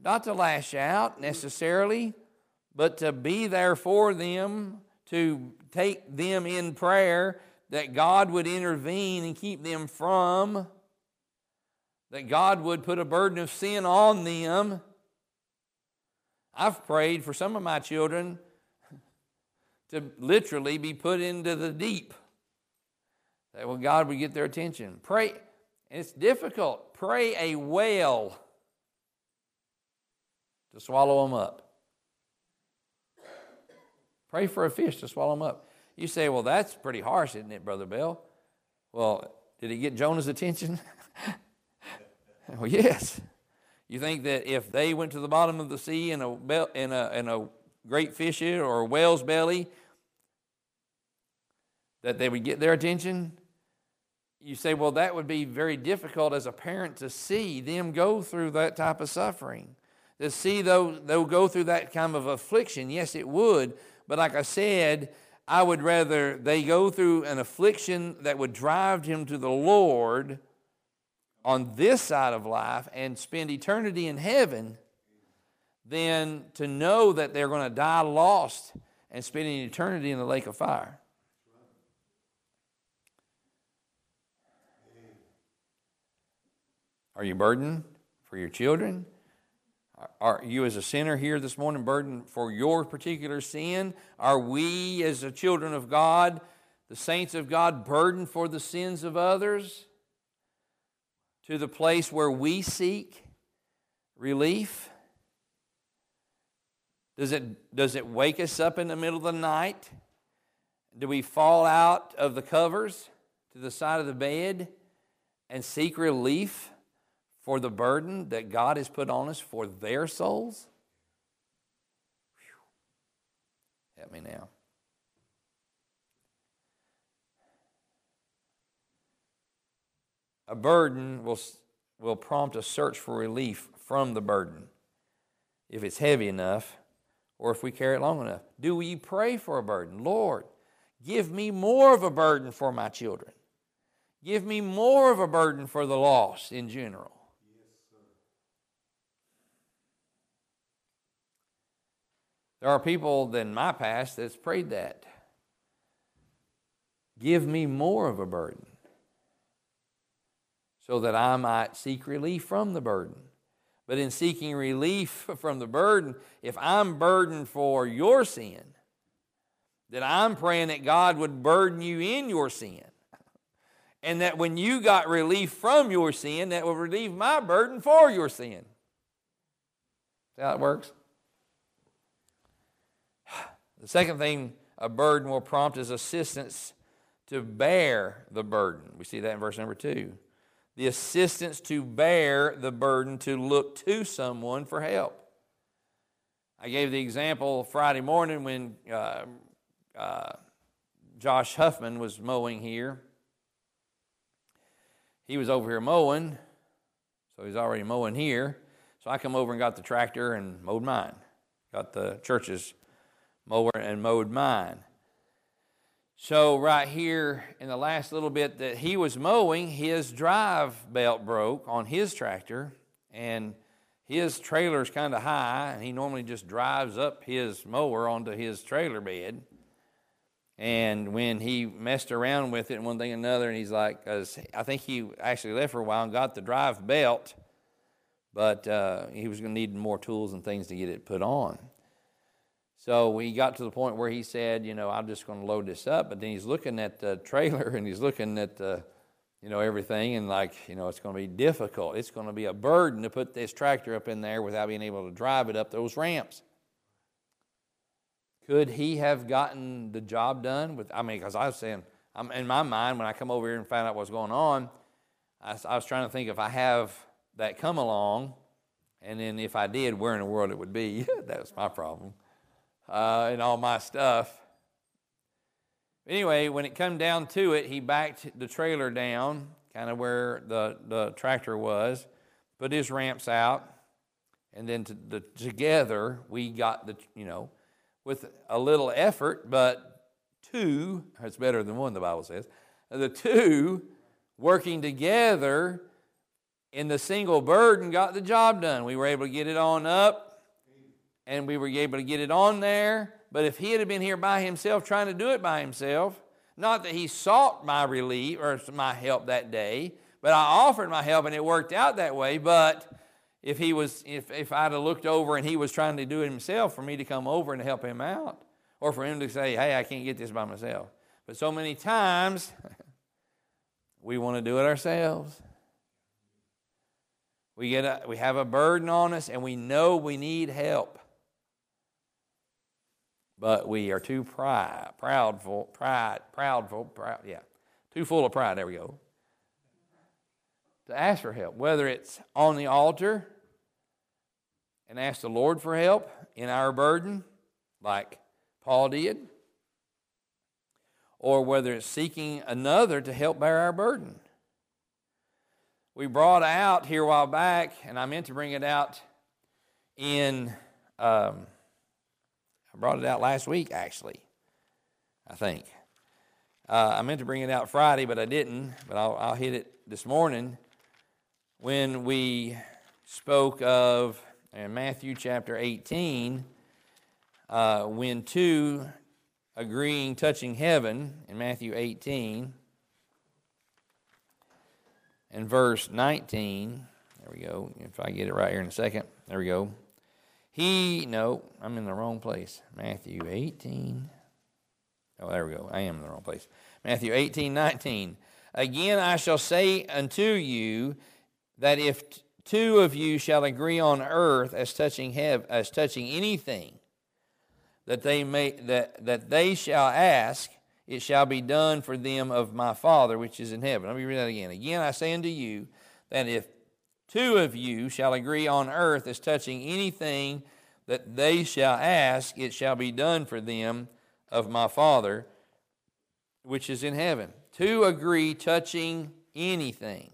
[0.03, 2.13] not to lash out necessarily,
[2.75, 9.23] but to be there for them, to take them in prayer, that God would intervene
[9.23, 10.67] and keep them from,
[12.11, 14.81] that God would put a burden of sin on them.
[16.53, 18.39] I've prayed for some of my children
[19.91, 22.13] to literally be put into the deep.
[23.53, 24.99] That well, God would get their attention.
[25.03, 25.33] Pray,
[25.89, 26.93] it's difficult.
[26.93, 28.37] Pray a whale
[30.73, 31.63] to swallow them up.
[34.29, 35.69] Pray for a fish to swallow them up.
[35.95, 38.21] You say, well, that's pretty harsh, isn't it, Brother Bell?
[38.93, 40.79] Well, did it get Jonah's attention?
[42.57, 43.19] well, yes.
[43.87, 46.33] You think that if they went to the bottom of the sea in a,
[46.73, 47.47] in a, in a
[47.87, 49.67] great fish or a whale's belly,
[52.03, 53.33] that they would get their attention?
[54.41, 58.21] You say, well, that would be very difficult as a parent to see them go
[58.21, 59.75] through that type of suffering.
[60.19, 62.89] To see those, they'll go through that kind of affliction.
[62.89, 63.73] Yes, it would.
[64.07, 65.09] But like I said,
[65.47, 70.39] I would rather they go through an affliction that would drive him to the Lord
[71.47, 74.77] on this side of life and spend eternity in heaven
[75.85, 78.73] than to know that they're going to die lost
[79.09, 80.99] and spending eternity in the lake of fire.
[87.15, 87.85] Are you burdened
[88.25, 89.05] for your children?
[90.19, 93.93] Are you, as a sinner here this morning, burdened for your particular sin?
[94.19, 96.41] Are we, as the children of God,
[96.89, 99.86] the saints of God, burdened for the sins of others
[101.47, 103.23] to the place where we seek
[104.17, 104.89] relief?
[107.17, 109.89] Does it, does it wake us up in the middle of the night?
[110.97, 113.09] Do we fall out of the covers
[113.53, 114.67] to the side of the bed
[115.49, 116.71] and seek relief?
[117.47, 120.67] for the burden that God has put on us for their souls?
[123.95, 124.01] Whew.
[124.01, 124.49] Help me now.
[130.47, 131.39] A burden will,
[131.99, 134.67] will prompt a search for relief from the burden
[135.69, 136.77] if it's heavy enough
[137.37, 138.41] or if we carry it long enough.
[138.59, 140.03] Do we pray for a burden?
[140.03, 140.45] Lord,
[141.05, 143.31] give me more of a burden for my children.
[144.23, 147.11] Give me more of a burden for the lost in general.
[152.59, 155.05] There are people in my past that's prayed that.
[157.19, 158.66] Give me more of a burden
[160.87, 163.15] so that I might seek relief from the burden.
[163.87, 168.63] But in seeking relief from the burden, if I'm burdened for your sin,
[169.89, 172.83] then I'm praying that God would burden you in your sin.
[174.03, 178.11] And that when you got relief from your sin, that will relieve my burden for
[178.11, 178.63] your sin.
[180.35, 180.91] See how it works?
[183.79, 186.73] The second thing a burden will prompt is assistance
[187.27, 188.91] to bear the burden.
[188.97, 190.13] We see that in verse number two.
[190.77, 195.19] The assistance to bear the burden to look to someone for help.
[196.61, 199.23] I gave the example Friday morning when uh,
[199.97, 200.33] uh,
[201.17, 203.01] Josh Huffman was mowing here.
[205.27, 206.37] He was over here mowing,
[207.35, 208.57] so he's already mowing here.
[209.03, 211.15] So I come over and got the tractor and mowed mine.
[211.73, 212.75] Got the church's
[213.47, 214.77] mower and mowed mine.
[216.19, 221.23] So, right here in the last little bit that he was mowing, his drive belt
[221.23, 222.73] broke on his tractor,
[223.11, 223.53] and
[224.07, 228.63] his trailer's kind of high, and he normally just drives up his mower onto his
[228.63, 229.43] trailer bed.
[230.57, 234.63] And when he messed around with it one thing and another, and he's like, I
[234.63, 237.35] think he actually left for a while and got the drive belt,
[238.33, 241.21] but uh, he was going to need more tools and things to get it put
[241.21, 241.59] on.
[242.87, 245.45] So we got to the point where he said, you know, I'm just going to
[245.45, 246.07] load this up.
[246.07, 248.81] But then he's looking at the trailer and he's looking at, the,
[249.41, 251.97] you know, everything and like, you know, it's going to be difficult.
[251.97, 254.81] It's going to be a burden to put this tractor up in there without being
[254.81, 256.43] able to drive it up those ramps.
[258.45, 260.89] Could he have gotten the job done with?
[260.93, 261.83] I mean, because I was saying,
[262.15, 264.69] I'm in my mind when I come over here and find out what's going on,
[265.41, 266.97] I, I was trying to think if I have
[267.35, 268.33] that come along,
[269.01, 271.05] and then if I did, where in the world it would be.
[271.25, 272.13] that was my problem
[272.89, 274.31] uh, and all my stuff.
[276.07, 280.41] Anyway, when it come down to it, he backed the trailer down, kind of where
[280.47, 282.07] the, the tractor was,
[282.59, 283.69] put his ramps out,
[284.53, 287.49] and then to, the, together we got the, you know,
[288.05, 290.09] with a little effort, but
[290.51, 292.47] two, it's better than one, the Bible says,
[292.89, 293.83] the two
[294.37, 295.81] working together
[296.71, 298.85] in the single burden got the job done.
[298.85, 300.26] We were able to get it on up,
[301.27, 303.13] and we were able to get it on there.
[303.31, 306.19] But if he had been here by himself, trying to do it by himself,
[306.55, 311.03] not that he sought my relief or my help that day, but I offered my
[311.03, 312.37] help and it worked out that way.
[312.37, 312.91] But
[313.43, 316.21] if he was, if, if I'd have looked over and he was trying to do
[316.21, 318.41] it himself, for me to come over and help him out,
[318.79, 320.87] or for him to say, hey, I can't get this by myself.
[321.25, 322.51] But so many times,
[324.01, 325.41] we want to do it ourselves.
[327.55, 330.99] We, get a, we have a burden on us and we know we need help.
[333.39, 337.41] But we are too pride, proudful, pride, proudful, proud, yeah,
[337.93, 338.95] too full of pride, there we go,
[340.87, 341.55] to ask for help.
[341.55, 343.27] Whether it's on the altar
[344.89, 347.23] and ask the Lord for help in our burden,
[347.81, 348.17] like
[348.63, 349.17] Paul did,
[351.19, 354.15] or whether it's seeking another to help bear our burden.
[355.93, 358.99] We brought out here a while back, and I meant to bring it out
[359.95, 360.53] in,
[360.99, 361.47] um,
[362.77, 364.19] I brought it out last week actually,
[365.27, 365.65] I think.
[366.69, 369.53] Uh, I meant to bring it out Friday, but I didn't, but I'll, I'll hit
[369.53, 370.57] it this morning
[371.59, 372.55] when we
[373.03, 374.21] spoke of
[374.53, 376.45] in Matthew chapter 18
[377.49, 378.85] uh, when two
[379.55, 382.53] agreeing touching heaven in Matthew 18
[385.31, 386.85] and verse 19.
[387.19, 387.71] There we go.
[387.79, 389.05] If I get it right here in a second.
[389.27, 389.71] There we go.
[390.57, 392.63] He, no, I'm in the wrong place.
[392.75, 394.09] Matthew 18.
[395.19, 395.69] Oh, there we go.
[395.71, 396.47] I am in the wrong place.
[396.83, 398.17] Matthew 18, 19.
[398.55, 400.95] Again, I shall say unto you
[401.59, 402.01] that if
[402.43, 406.79] two of you shall agree on earth as touching heaven, as touching anything
[407.85, 410.49] that they may that, that they shall ask,
[410.87, 413.89] it shall be done for them of my Father which is in heaven.
[413.89, 414.49] Let me read that again.
[414.49, 415.67] Again I say unto you
[416.09, 416.47] that if
[417.07, 420.43] two of you shall agree on earth as touching anything
[420.87, 423.87] that they shall ask, it shall be done for them
[424.31, 425.25] of my Father
[426.47, 427.31] which is in heaven.
[427.51, 430.11] Two agree touching anything.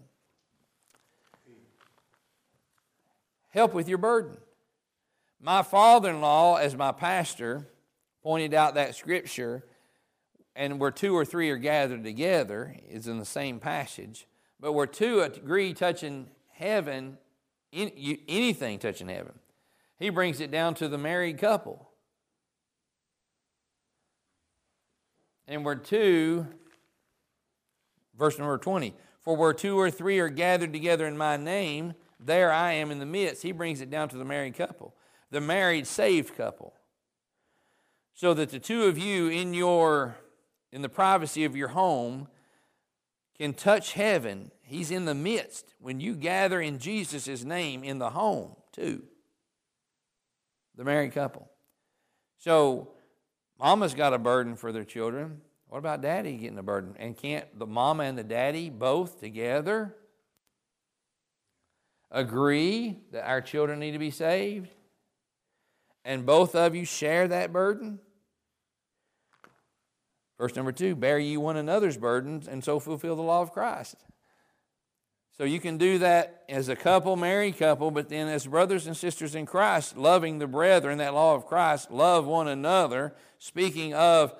[3.50, 4.36] Help with your burden.
[5.40, 7.68] My father in law, as my pastor,
[8.22, 9.64] pointed out that scripture,
[10.56, 14.26] and where two or three are gathered together is in the same passage,
[14.58, 17.18] but where two agree touching heaven,
[17.72, 19.34] anything touching heaven,
[19.98, 21.88] he brings it down to the married couple.
[25.46, 26.46] And where two,
[28.18, 32.50] verse number 20, for where two or three are gathered together in my name, there
[32.50, 33.42] I am in the midst.
[33.42, 34.94] He brings it down to the married couple
[35.34, 36.72] the married saved couple.
[38.14, 40.16] So that the two of you in your
[40.70, 42.28] in the privacy of your home
[43.36, 44.52] can touch heaven.
[44.66, 49.04] He's in the midst when you gather in Jesus' name in the home, too.
[50.76, 51.50] The married couple.
[52.38, 52.88] So,
[53.58, 55.40] mama's got a burden for their children.
[55.68, 56.94] What about daddy getting a burden?
[56.98, 59.94] And can't the mama and the daddy both together
[62.10, 64.70] agree that our children need to be saved?
[66.04, 67.98] and both of you share that burden?
[70.38, 73.96] Verse number two, bear ye one another's burdens and so fulfill the law of Christ.
[75.36, 78.96] So you can do that as a couple, married couple, but then as brothers and
[78.96, 83.14] sisters in Christ, loving the brethren, that law of Christ, love one another.
[83.38, 84.32] Speaking of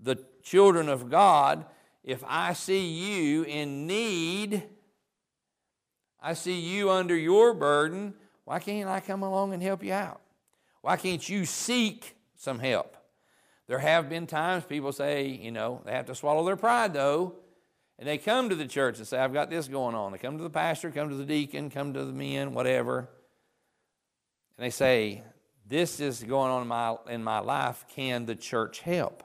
[0.00, 1.66] the children of God,
[2.02, 4.62] if I see you in need,
[6.20, 10.22] I see you under your burden, why can't I come along and help you out?
[10.80, 12.96] Why can't you seek some help?
[13.66, 17.34] There have been times people say, you know, they have to swallow their pride though,
[17.98, 20.12] and they come to the church and say, I've got this going on.
[20.12, 23.08] They come to the pastor, come to the deacon, come to the men, whatever,
[24.58, 25.22] and they say,
[25.66, 27.84] This is going on in my, in my life.
[27.88, 29.22] Can the church help?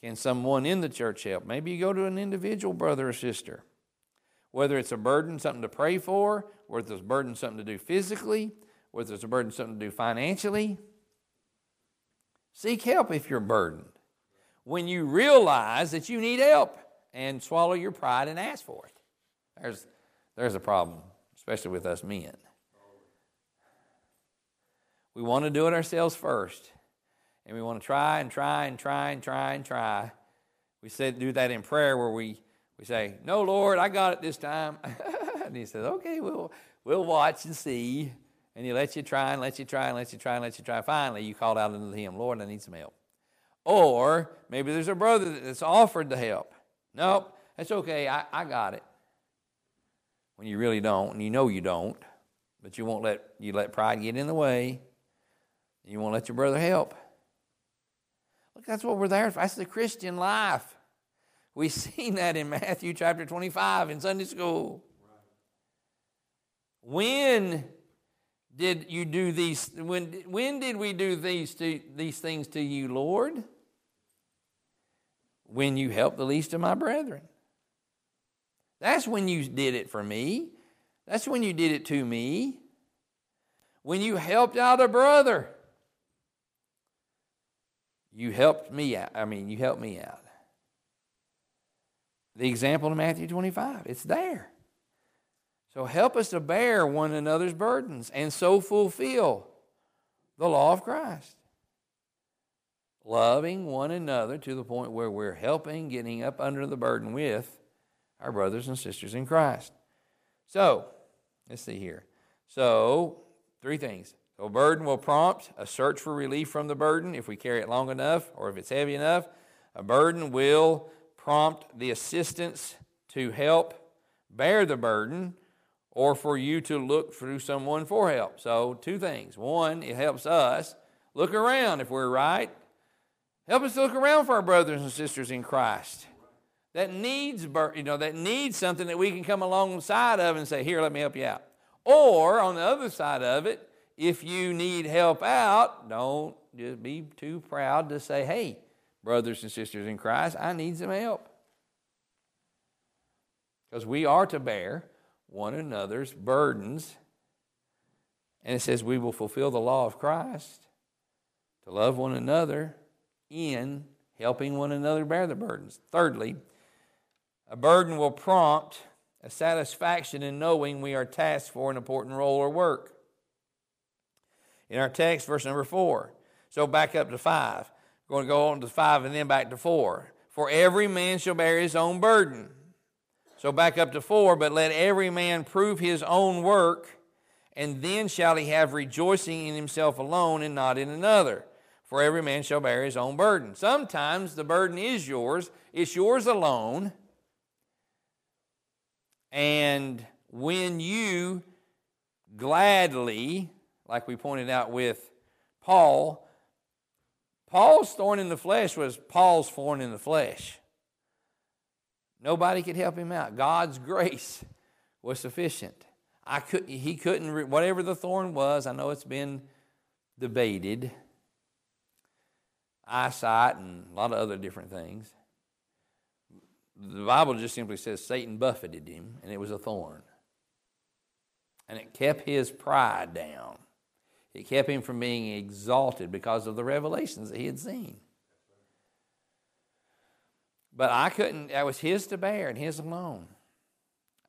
[0.00, 1.46] Can someone in the church help?
[1.46, 3.64] Maybe you go to an individual brother or sister.
[4.50, 7.78] Whether it's a burden, something to pray for, whether it's a burden, something to do
[7.78, 8.50] physically,
[8.90, 10.78] whether it's a burden, something to do financially.
[12.52, 13.84] Seek help if you're burdened.
[14.64, 16.76] When you realize that you need help
[17.12, 19.00] and swallow your pride and ask for it.
[19.60, 19.86] There's,
[20.36, 21.00] there's a problem,
[21.36, 22.36] especially with us men.
[25.14, 26.70] We want to do it ourselves first.
[27.46, 30.12] And we want to try and try and try and try and try.
[30.82, 32.40] We said do that in prayer where we,
[32.78, 34.78] we say, No, Lord, I got it this time.
[35.44, 36.52] and he says, Okay, we'll,
[36.84, 38.12] we'll watch and see.
[38.54, 40.58] And he lets you try and lets you try and lets you try and lets
[40.58, 40.80] you try.
[40.82, 42.94] Finally, you called out unto him, Lord, I need some help.
[43.64, 46.52] Or maybe there's a brother that's offered the help.
[46.94, 48.08] Nope, that's okay.
[48.08, 48.82] I, I got it.
[50.36, 51.96] when you really don't, and you know you don't,
[52.62, 54.80] but you won't let you let pride get in the way.
[55.84, 56.94] You won't let your brother help.
[58.54, 59.40] Look, that's what we're there for.
[59.40, 60.64] That's the Christian life.
[61.54, 64.84] We've seen that in Matthew chapter 25 in Sunday school.
[66.82, 67.64] When
[68.56, 72.88] did you do these when when did we do these to, these things to you,
[72.88, 73.44] Lord?
[75.52, 77.22] When you helped the least of my brethren.
[78.80, 80.48] That's when you did it for me.
[81.06, 82.58] That's when you did it to me.
[83.82, 85.50] When you helped out a brother.
[88.12, 89.10] You helped me out.
[89.14, 90.20] I mean, you helped me out.
[92.36, 94.50] The example in Matthew 25, it's there.
[95.74, 99.46] So help us to bear one another's burdens and so fulfill
[100.38, 101.36] the law of Christ.
[103.10, 107.58] Loving one another to the point where we're helping, getting up under the burden with
[108.20, 109.72] our brothers and sisters in Christ.
[110.46, 110.84] So,
[111.48, 112.04] let's see here.
[112.46, 113.22] So,
[113.62, 114.14] three things.
[114.38, 117.68] A burden will prompt a search for relief from the burden if we carry it
[117.68, 119.26] long enough or if it's heavy enough.
[119.74, 122.76] A burden will prompt the assistance
[123.08, 123.92] to help
[124.30, 125.34] bear the burden
[125.90, 128.38] or for you to look through someone for help.
[128.38, 129.36] So, two things.
[129.36, 130.76] One, it helps us
[131.12, 132.52] look around if we're right.
[133.50, 136.06] Help us to look around for our brothers and sisters in Christ
[136.72, 137.42] that needs,
[137.74, 140.92] you know, that needs something that we can come alongside of and say, "Here, let
[140.92, 141.42] me help you out."
[141.84, 147.08] Or on the other side of it, if you need help out, don't just be
[147.16, 148.60] too proud to say, "Hey,
[149.02, 151.28] brothers and sisters in Christ, I need some help."
[153.68, 154.88] Because we are to bear
[155.26, 156.94] one another's burdens.
[158.44, 160.68] And it says we will fulfill the law of Christ
[161.64, 162.76] to love one another
[163.30, 163.84] in
[164.18, 165.80] helping one another bear the burdens.
[165.90, 166.36] Thirdly,
[167.48, 168.80] a burden will prompt
[169.22, 172.94] a satisfaction in knowing we are tasked for an important role or work.
[174.68, 176.12] In our text, verse number four.
[176.48, 177.70] So back up to five.
[178.08, 180.12] We're going to go on to five and then back to four.
[180.28, 182.50] For every man shall bear his own burden.
[183.36, 186.98] So back up to four, but let every man prove his own work,
[187.56, 191.44] and then shall he have rejoicing in himself alone and not in another.
[191.90, 193.56] For every man shall bear his own burden.
[193.56, 196.92] Sometimes the burden is yours, it's yours alone.
[199.32, 201.42] And when you
[202.36, 203.50] gladly,
[203.88, 205.10] like we pointed out with
[205.60, 206.26] Paul,
[207.50, 210.60] Paul's thorn in the flesh was Paul's thorn in the flesh.
[212.22, 213.36] Nobody could help him out.
[213.36, 214.44] God's grace
[215.02, 215.86] was sufficient.
[216.24, 219.42] I could, he couldn't, whatever the thorn was, I know it's been
[220.18, 220.92] debated,
[222.90, 225.12] eyesight and a lot of other different things
[226.80, 230.02] the Bible just simply says Satan buffeted him, and it was a thorn.
[231.68, 233.58] And it kept his pride down.
[234.34, 237.98] It kept him from being exalted because of the revelations that he had seen.
[240.74, 243.26] But I couldn't, that was his to bear and his alone.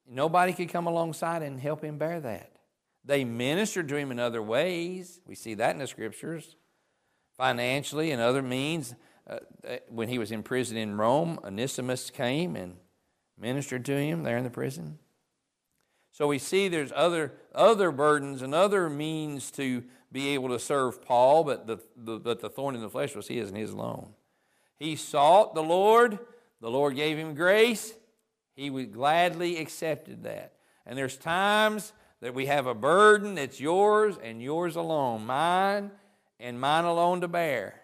[0.07, 2.51] Nobody could come alongside and help him bear that.
[3.05, 5.21] They ministered to him in other ways.
[5.25, 6.55] We see that in the scriptures,
[7.41, 8.93] financially and other means.
[9.27, 9.39] Uh,
[9.89, 12.75] when he was in prison in Rome, Onesimus came and
[13.35, 14.99] ministered to him there in the prison.
[16.11, 21.03] So we see there's other, other burdens and other means to be able to serve
[21.03, 24.09] Paul, but the, the, but the thorn in the flesh was his and his alone.
[24.77, 26.19] He sought the Lord,
[26.59, 27.95] the Lord gave him grace,
[28.53, 30.53] he would gladly accepted that.
[30.85, 35.89] And there's times that we have a burden that's yours and yours alone, mine
[36.41, 37.75] and mine alone to bear.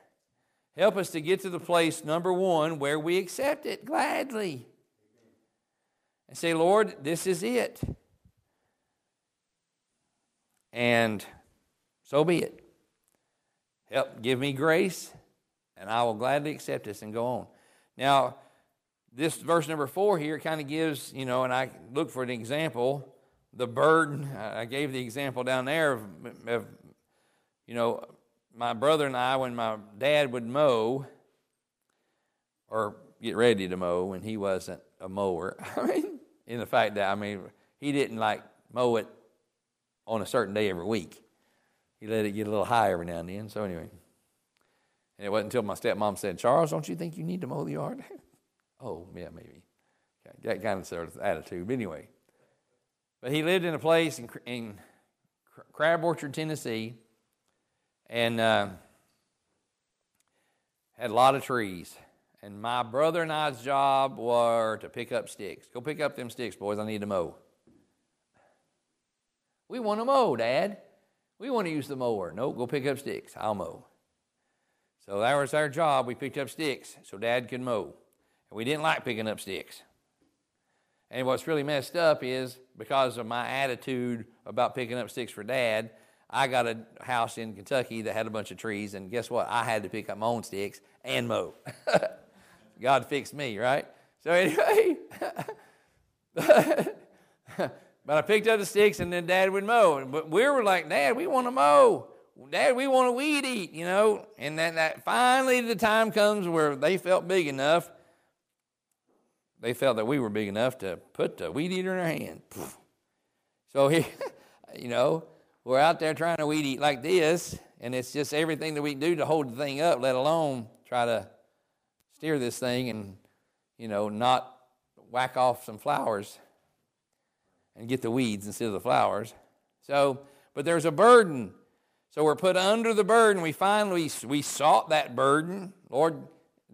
[0.76, 4.68] Help us to get to the place, number one, where we accept it gladly.
[6.28, 7.80] And say, Lord, this is it.
[10.74, 11.26] And
[12.04, 12.64] so be it.
[13.90, 15.12] Help give me grace,
[15.78, 17.48] and I will gladly accept this and go on.
[17.98, 18.36] Now,
[19.14, 22.30] this verse number four here kind of gives, you know, and I look for an
[22.30, 23.16] example,
[23.54, 24.30] the burden.
[24.36, 26.02] I gave the example down there of,
[26.48, 26.66] of
[27.66, 28.04] you know,
[28.58, 31.06] my brother and I, when my dad would mow
[32.68, 36.96] or get ready to mow when he wasn't a mower, I mean, in the fact
[36.96, 37.42] that, I mean,
[37.80, 38.44] he didn't like
[38.74, 39.08] mow it
[40.08, 41.24] on a certain day every week.
[42.00, 43.50] He let it get a little high every now and then.
[43.50, 43.90] So, anyway.
[45.18, 47.64] And it wasn't until my stepmom said, Charles, don't you think you need to mow
[47.64, 48.04] the yard?
[48.82, 49.64] oh, yeah, maybe.
[50.44, 51.68] That kind of sort of attitude.
[51.68, 52.08] But anyway.
[53.22, 54.80] But he lived in a place in, in
[55.72, 56.96] Crab Orchard, Tennessee
[58.10, 58.70] and uh,
[60.98, 61.96] had a lot of trees.
[62.42, 65.68] And my brother and I's job were to pick up sticks.
[65.74, 66.80] Go pick up them sticks, boys.
[66.80, 67.36] I need to mow.
[69.70, 70.78] We want to mow, Dad.
[71.40, 72.32] We want to use the mower.
[72.32, 73.34] No, go pick up sticks.
[73.36, 73.86] I'll mow.
[75.06, 76.06] So that was our job.
[76.06, 77.94] We picked up sticks so Dad could mow.
[78.50, 79.82] And we didn't like picking up sticks.
[81.10, 85.44] And what's really messed up is because of my attitude about picking up sticks for
[85.44, 85.92] Dad,
[86.30, 89.48] I got a house in Kentucky that had a bunch of trees, and guess what?
[89.50, 91.56] I had to pick up my own sticks and mow.
[92.82, 93.88] God fixed me, right?
[94.24, 94.98] So anyway,
[96.36, 96.96] but
[98.08, 100.06] I picked up the sticks, and then Dad would mow.
[100.06, 102.08] But we were like, Dad, we want to mow.
[102.52, 104.28] Dad, we want to weed eat, you know.
[104.38, 107.90] And then that finally the time comes where they felt big enough.
[109.60, 112.42] They felt that we were big enough to put the weed eater in our hand.
[113.74, 114.08] So he,
[114.76, 115.26] you know,
[115.68, 118.92] we're out there trying to weed eat like this, and it's just everything that we
[118.92, 121.28] can do to hold the thing up, let alone try to
[122.16, 123.18] steer this thing and,
[123.78, 124.60] you know, not
[125.12, 126.40] whack off some flowers
[127.76, 129.34] and get the weeds instead of the flowers.
[129.82, 130.22] So,
[130.54, 131.52] but there's a burden.
[132.12, 133.44] So we're put under the burden.
[133.44, 135.74] We finally we sought that burden.
[135.90, 136.16] Lord,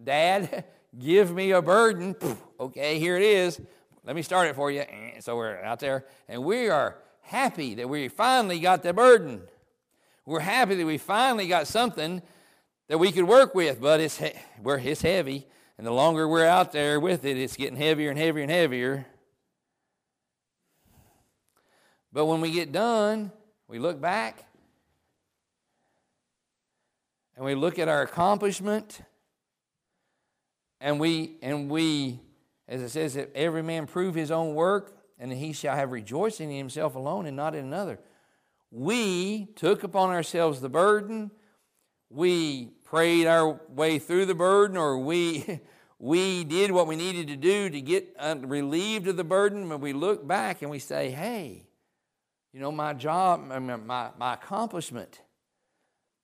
[0.04, 0.66] Dad,
[1.00, 2.14] give me a burden.
[2.60, 3.60] Okay, here it is.
[4.04, 4.84] Let me start it for you.
[5.18, 9.42] So we're out there, and we are happy that we finally got the burden.
[10.26, 12.22] We're happy that we finally got something
[12.88, 14.20] that we could work with, but it's,
[14.62, 15.46] we're, it's heavy.
[15.76, 19.06] And the longer we're out there with it, it's getting heavier and heavier and heavier.
[22.12, 23.32] But when we get done,
[23.66, 24.44] we look back
[27.36, 29.00] and we look at our accomplishment
[30.80, 32.20] and we and we
[32.68, 36.50] as it says that every man prove his own work and he shall have rejoicing
[36.50, 37.98] in himself alone and not in another.
[38.70, 41.30] We took upon ourselves the burden.
[42.10, 45.60] We prayed our way through the burden, or we,
[45.98, 49.68] we did what we needed to do to get uh, relieved of the burden.
[49.68, 51.66] When we look back and we say, hey,
[52.52, 55.20] you know, my job, my, my accomplishment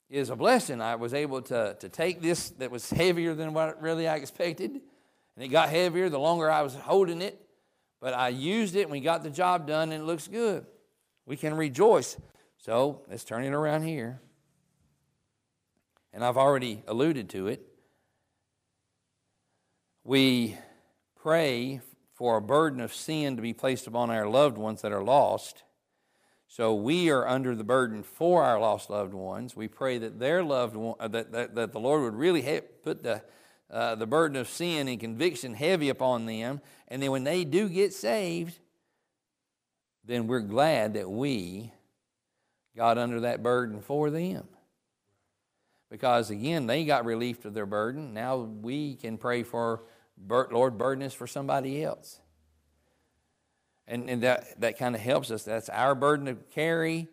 [0.08, 0.80] is a blessing.
[0.80, 4.72] I was able to, to take this that was heavier than what really I expected,
[4.72, 7.40] and it got heavier the longer I was holding it.
[8.00, 10.66] But I used it and we got the job done and it looks good.
[11.26, 12.16] We can rejoice.
[12.58, 14.20] So let's turn it around here.
[16.12, 17.66] And I've already alluded to it.
[20.02, 20.56] We
[21.22, 21.80] pray
[22.14, 25.62] for a burden of sin to be placed upon our loved ones that are lost.
[26.48, 29.54] So we are under the burden for our lost loved ones.
[29.54, 33.22] We pray that their loved one, that, that, that the Lord would really put the
[33.70, 36.60] uh, the burden of sin and conviction heavy upon them.
[36.88, 38.58] And then when they do get saved,
[40.04, 41.72] then we're glad that we
[42.76, 44.48] got under that burden for them.
[45.90, 48.14] Because again, they got relief of their burden.
[48.14, 49.82] Now we can pray for,
[50.28, 52.20] Lord, burden is for somebody else.
[53.86, 55.42] And, and that, that kind of helps us.
[55.42, 57.08] That's our burden to carry.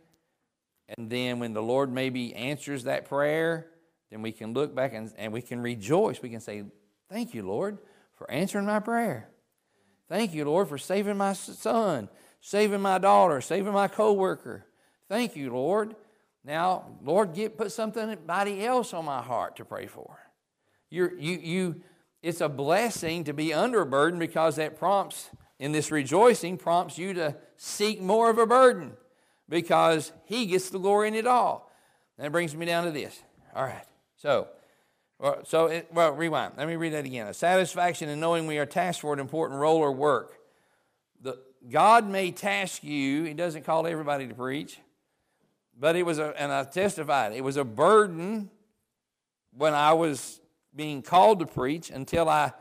[0.98, 3.68] And then when the Lord maybe answers that prayer,
[4.10, 6.22] then we can look back and, and we can rejoice.
[6.22, 6.64] We can say,
[7.10, 7.78] Thank you, Lord,
[8.16, 9.30] for answering my prayer.
[10.10, 12.10] Thank you, Lord, for saving my son,
[12.42, 14.66] saving my daughter, saving my coworker.
[15.10, 15.96] Thank you, Lord.
[16.44, 20.18] Now, Lord, get put somebody else on my heart to pray for.
[20.90, 21.82] You're, you, you,
[22.22, 25.30] it's a blessing to be under a burden because that prompts,
[25.60, 28.94] in this rejoicing, prompts you to seek more of a burden
[29.50, 31.72] because He gets the glory in it all.
[32.18, 33.22] That brings me down to this.
[33.54, 33.86] All right.
[34.18, 34.48] So,
[35.46, 36.54] so it, well, rewind.
[36.58, 37.28] Let me read that again.
[37.28, 40.34] A satisfaction in knowing we are tasked for an important role or work.
[41.22, 41.38] The,
[41.70, 43.26] God may task you.
[43.26, 44.80] He doesn't call everybody to preach,
[45.80, 47.34] but it was a, and I testified.
[47.34, 48.50] It was a burden
[49.56, 50.42] when I was
[50.76, 52.54] being called to preach until I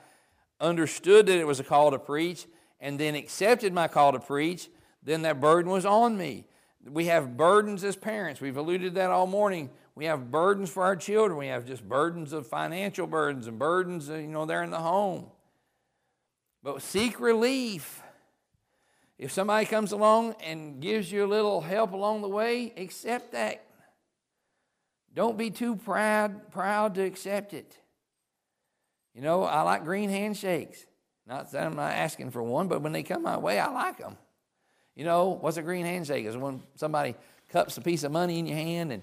[0.61, 2.47] understood that it was a call to preach,
[2.81, 4.69] and then accepted my call to preach.
[5.03, 6.45] Then that burden was on me.
[6.87, 8.41] We have burdens as parents.
[8.41, 9.71] We've alluded to that all morning.
[9.97, 11.39] We have burdens for our children.
[11.39, 15.27] We have just burdens of financial burdens and burdens, you know, they're in the home.
[16.63, 18.03] But seek relief.
[19.19, 23.65] If somebody comes along and gives you a little help along the way, accept that.
[25.15, 27.79] Don't be too proud, proud to accept it.
[29.15, 30.85] You know, I like green handshakes.
[31.27, 33.97] Not that I'm not asking for one, but when they come my way, I like
[33.97, 34.19] them.
[34.95, 36.27] You know, what's a green handshake?
[36.27, 37.15] Is when somebody
[37.49, 39.03] cups a piece of money in your hand and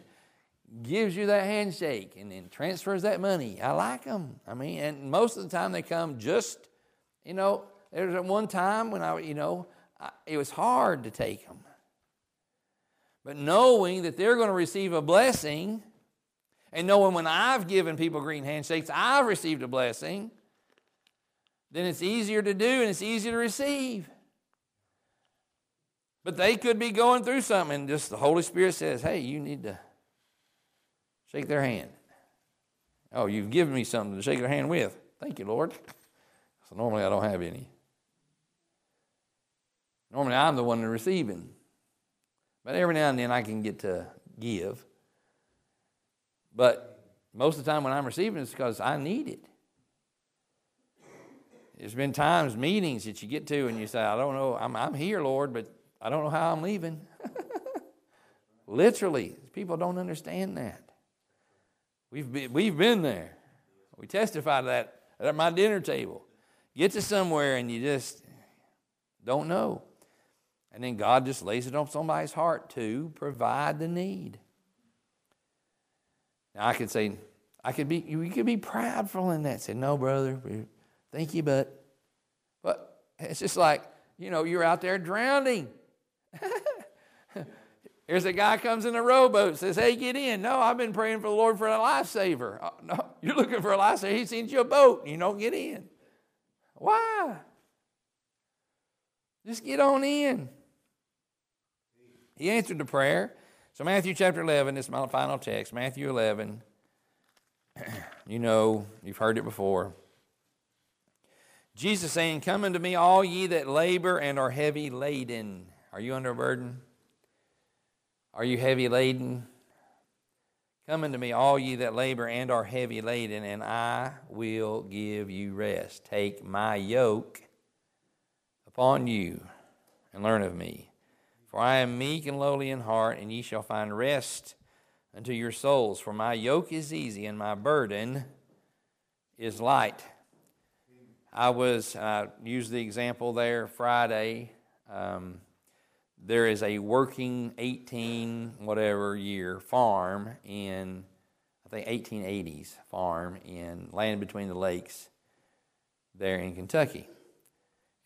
[0.81, 3.61] gives you that handshake and then transfers that money.
[3.61, 4.39] I like them.
[4.47, 6.57] I mean, and most of the time they come just,
[7.23, 9.67] you know, there's one time when I, you know,
[9.99, 11.59] I, it was hard to take them.
[13.23, 15.83] But knowing that they're going to receive a blessing,
[16.73, 20.31] and knowing when I've given people green handshakes, I've received a blessing,
[21.71, 24.09] then it's easier to do and it's easier to receive.
[26.23, 29.39] But they could be going through something, and just the Holy Spirit says, hey, you
[29.39, 29.77] need to
[31.33, 31.89] shake their hand.
[33.11, 34.97] Oh, you've given me something to shake their hand with.
[35.19, 35.73] Thank you, Lord.
[36.69, 37.67] So normally I don't have any.
[40.11, 41.49] Normally I'm the one receiving.
[42.63, 44.07] But every now and then I can get to
[44.39, 44.83] give.
[46.55, 47.03] But
[47.33, 49.43] most of the time when I'm receiving it's because I need it.
[51.77, 54.75] There's been times, meetings that you get to and you say, I don't know, I'm,
[54.75, 55.67] I'm here, Lord, but
[56.01, 57.01] I don't know how I'm leaving.
[58.67, 60.92] Literally, people don't understand that.
[62.13, 63.35] We've been, we've been there.
[63.97, 66.23] We testify to that at my dinner table.
[66.77, 68.23] Get to somewhere and you just
[69.25, 69.81] don't know.
[70.71, 74.37] And then God just lays it on somebody's heart to provide the need.
[76.53, 77.13] Now I could say,
[77.63, 79.61] I could be, you could be prideful in that.
[79.61, 80.39] Say, no, brother,
[81.11, 81.83] thank you, but,
[82.61, 83.83] but it's just like,
[84.19, 85.67] you know, you're out there drowning.
[88.13, 91.21] Here's a guy comes in a rowboat, says, "Hey, get in." No, I've been praying
[91.21, 92.59] for the Lord for a lifesaver.
[92.61, 94.15] Oh, no, you're looking for a lifesaver.
[94.15, 95.89] He sends you a boat, and you don't get in.
[96.75, 97.37] Why?
[99.47, 100.47] Just get on in.
[102.35, 103.33] He answered the prayer.
[103.73, 105.73] So, Matthew chapter 11 is my final text.
[105.73, 106.61] Matthew 11.
[108.27, 109.95] You know, you've heard it before.
[111.75, 115.65] Jesus saying, Come unto me, all ye that labor and are heavy laden.
[115.91, 116.79] Are you under a burden?
[118.35, 119.45] Are you heavy laden?
[120.87, 125.29] Come unto me, all ye that labor and are heavy laden, and I will give
[125.29, 126.03] you rest.
[126.05, 127.43] Take my yoke
[128.67, 129.45] upon you
[130.11, 130.89] and learn of me.
[131.45, 134.55] For I am meek and lowly in heart, and ye shall find rest
[135.15, 135.99] unto your souls.
[135.99, 138.25] For my yoke is easy, and my burden
[139.37, 140.03] is light.
[141.31, 144.51] I was, I used the example there Friday.
[144.91, 145.39] Um,
[146.25, 151.03] there is a working 18 whatever year farm in,
[151.65, 155.09] I think 1880s farm in land between the lakes
[156.15, 157.07] there in Kentucky.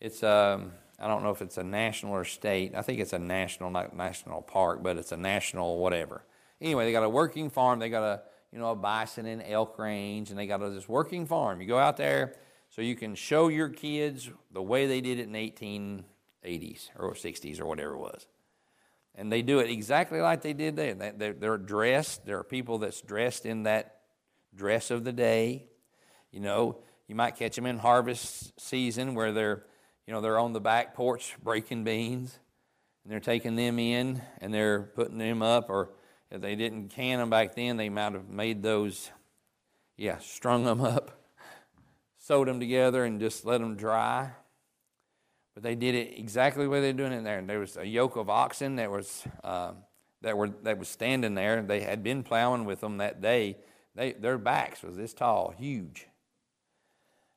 [0.00, 2.74] It's um, I don't know if it's a national or state.
[2.74, 6.24] I think it's a national, not national park, but it's a national whatever.
[6.60, 7.78] Anyway, they got a working farm.
[7.78, 11.26] They got a you know a bison and elk range, and they got this working
[11.26, 11.60] farm.
[11.60, 12.34] You go out there
[12.68, 16.04] so you can show your kids the way they did it in
[16.48, 18.26] 1880s or 60s or whatever it was.
[19.14, 20.94] And they do it exactly like they did there.
[20.94, 22.24] They're dressed.
[22.24, 24.00] There are people that's dressed in that
[24.54, 25.66] dress of the day.
[26.30, 29.64] You know, you might catch them in harvest season where they're
[30.06, 32.38] you know, they're on the back porch breaking beans,
[33.04, 35.90] and they're taking them in and they're putting them up, or
[36.30, 39.10] if they didn't can them back then, they might have made those,
[39.98, 41.20] yeah, strung them up,
[42.16, 44.30] sewed them together, and just let them dry.
[45.58, 47.38] But they did it exactly the way they're doing it there.
[47.38, 49.72] And there was a yoke of oxen that was uh,
[50.22, 51.60] that were that was standing there.
[51.62, 53.56] They had been plowing with them that day.
[53.96, 56.06] They, their backs was this tall, huge.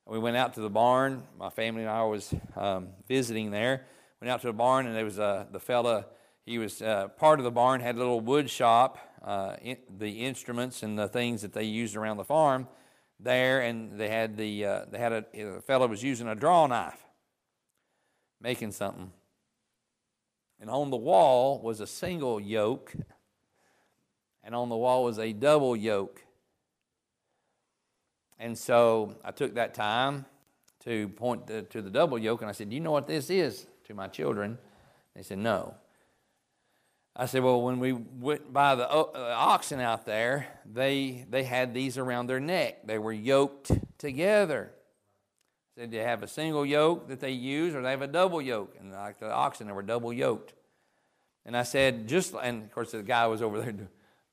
[0.06, 1.24] We went out to the barn.
[1.40, 3.88] My family and I was um, visiting there.
[4.22, 6.06] Went out to the barn, and there was uh, the fella.
[6.46, 7.82] He was uh, part of the barn.
[7.82, 9.00] Had a little wood shop.
[9.24, 12.68] Uh, in, the instruments and the things that they used around the farm
[13.20, 16.68] there, and they had the uh, they had a the fellow was using a draw
[16.68, 17.04] knife,
[18.42, 19.12] making something.
[20.60, 22.94] And on the wall was a single yoke,
[24.44, 26.22] and on the wall was a double yoke.
[28.40, 30.26] And so I took that time
[30.82, 33.30] to point the, to the double yoke, and I said, Do you know what this
[33.30, 34.58] is to my children?
[35.16, 35.76] They said, No.
[37.16, 41.74] I said, Well, when we went by the uh, oxen out there, they, they had
[41.74, 42.88] these around their neck.
[42.88, 44.72] They were yoked together.
[45.76, 48.76] Said, you have a single yoke that they use, or they have a double yoke?
[48.80, 50.54] And like the oxen, they were double yoked.
[51.46, 53.74] And I said, just, and of course, the guy was over there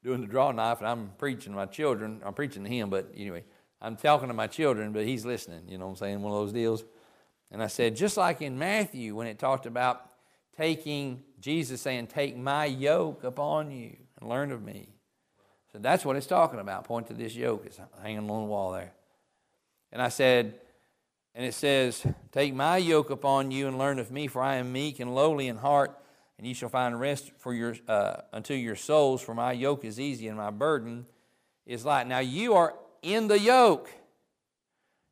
[0.02, 2.20] doing the draw knife, and I'm preaching to my children.
[2.24, 3.44] I'm preaching to him, but anyway.
[3.80, 5.62] I'm talking to my children, but he's listening.
[5.68, 6.22] You know what I'm saying?
[6.22, 6.84] One of those deals.
[7.50, 10.04] And I said, just like in Matthew when it talked about
[10.56, 14.88] taking, Jesus saying, Take my yoke upon you and learn of me.
[15.72, 16.84] So that's what it's talking about.
[16.84, 17.64] Point to this yoke.
[17.66, 18.92] It's hanging on the wall there.
[19.92, 20.54] And I said,
[21.38, 24.72] and it says, Take my yoke upon you and learn of me, for I am
[24.72, 25.96] meek and lowly in heart,
[26.36, 29.22] and you shall find rest for your uh, unto your souls.
[29.22, 31.06] For my yoke is easy and my burden
[31.64, 32.08] is light.
[32.08, 33.88] Now you are in the yoke.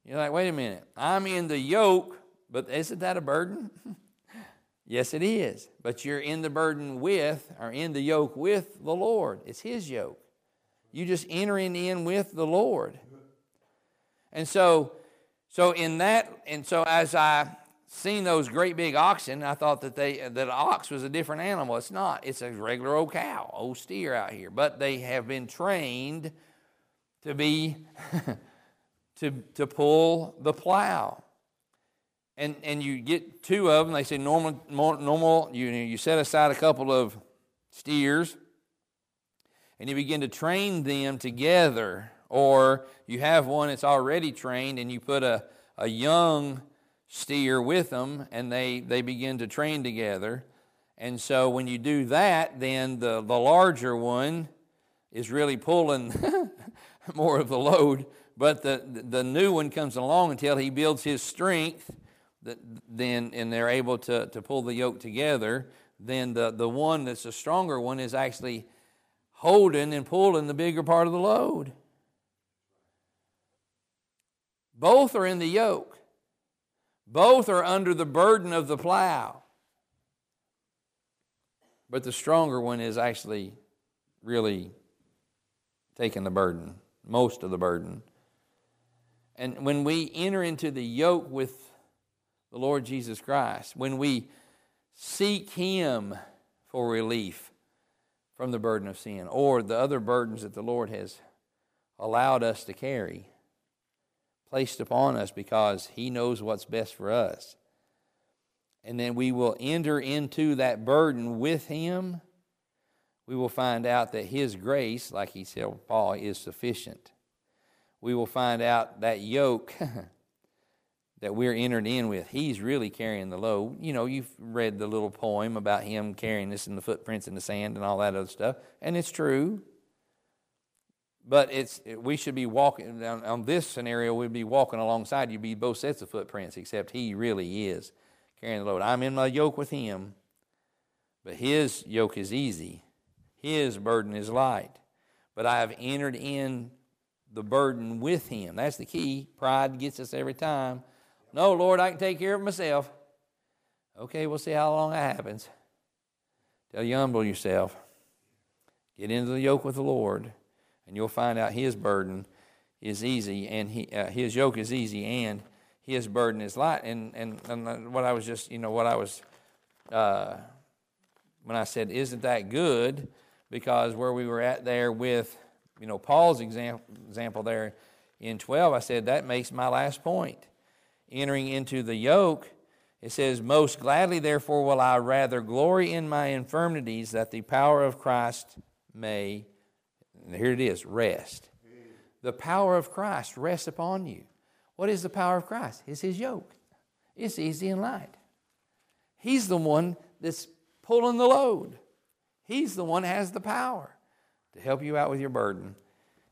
[0.04, 2.18] You're like, wait a minute, I'm in the yoke,
[2.50, 3.70] but isn't that a burden?
[4.84, 5.68] yes, it is.
[5.80, 9.42] But you're in the burden with, or in the yoke with the Lord.
[9.46, 10.18] It's His yoke.
[10.90, 12.98] You just entering in with the Lord.
[14.32, 14.92] And so,
[15.56, 17.48] so in that, and so as I
[17.88, 19.42] seen those great big oxen.
[19.42, 21.78] I thought that they that an ox was a different animal.
[21.78, 22.26] It's not.
[22.26, 24.50] It's a regular old cow, old steer out here.
[24.50, 26.30] But they have been trained
[27.22, 27.76] to be
[29.20, 31.24] to to pull the plow.
[32.36, 33.94] And and you get two of them.
[33.94, 35.48] They say normal normal.
[35.54, 37.16] You you set aside a couple of
[37.70, 38.36] steers,
[39.80, 42.12] and you begin to train them together.
[42.28, 45.44] Or you have one that's already trained, and you put a
[45.78, 46.62] a young
[47.08, 50.44] steer with them and they, they begin to train together.
[50.98, 54.48] And so when you do that, then the, the larger one
[55.12, 56.12] is really pulling
[57.14, 58.06] more of the load,
[58.36, 61.90] but the, the new one comes along until he builds his strength,
[62.88, 65.68] then, and they're able to, to pull the yoke together.
[66.00, 68.66] Then the, the one that's a stronger one is actually
[69.32, 71.72] holding and pulling the bigger part of the load.
[74.76, 75.98] Both are in the yoke.
[77.06, 79.42] Both are under the burden of the plow.
[81.88, 83.54] But the stronger one is actually
[84.22, 84.72] really
[85.96, 86.74] taking the burden,
[87.06, 88.02] most of the burden.
[89.36, 91.70] And when we enter into the yoke with
[92.50, 94.28] the Lord Jesus Christ, when we
[94.94, 96.14] seek Him
[96.68, 97.52] for relief
[98.36, 101.20] from the burden of sin or the other burdens that the Lord has
[101.98, 103.28] allowed us to carry,
[104.50, 107.56] placed upon us because He knows what's best for us.
[108.84, 112.20] And then we will enter into that burden with Him.
[113.26, 117.12] We will find out that His grace, like He said, Paul, is sufficient.
[118.00, 119.74] We will find out that yoke
[121.20, 123.78] that we're entered in with, He's really carrying the load.
[123.80, 127.34] You know, you've read the little poem about Him carrying this in the footprints in
[127.34, 129.62] the sand and all that other stuff, and it's true.
[131.28, 134.14] But it's we should be walking on, on this scenario.
[134.14, 137.92] We'd be walking alongside You'd be both sets of footprints, except he really is
[138.40, 138.82] carrying the load.
[138.82, 140.14] I'm in my yoke with him,
[141.24, 142.84] but his yoke is easy,
[143.42, 144.78] his burden is light.
[145.34, 146.70] But I have entered in
[147.32, 148.56] the burden with him.
[148.56, 149.26] That's the key.
[149.36, 150.82] Pride gets us every time.
[151.32, 152.90] No, Lord, I can take care of myself.
[153.98, 155.48] Okay, we'll see how long that happens.
[156.72, 157.76] Tell you humble yourself.
[158.98, 160.32] Get into the yoke with the Lord
[160.86, 162.26] and you'll find out his burden
[162.80, 165.42] is easy and he, uh, his yoke is easy and
[165.82, 166.82] his burden is light.
[166.84, 169.22] And, and, and what I was just, you know, what I was,
[169.90, 170.36] uh,
[171.44, 173.08] when I said, isn't that good?
[173.50, 175.36] Because where we were at there with,
[175.78, 177.74] you know, Paul's example, example there
[178.18, 180.38] in 12, I said, that makes my last point.
[181.10, 182.50] Entering into the yoke,
[183.00, 187.84] it says, Most gladly, therefore, will I rather glory in my infirmities that the power
[187.84, 188.56] of Christ
[188.92, 189.46] may
[190.26, 191.48] and here it is rest.
[192.22, 194.24] The power of Christ rests upon you.
[194.74, 195.82] What is the power of Christ?
[195.86, 196.52] It's His yoke,
[197.14, 198.14] it's easy and light.
[199.18, 200.48] He's the one that's
[200.82, 201.78] pulling the load,
[202.44, 203.90] He's the one that has the power
[204.54, 205.76] to help you out with your burden.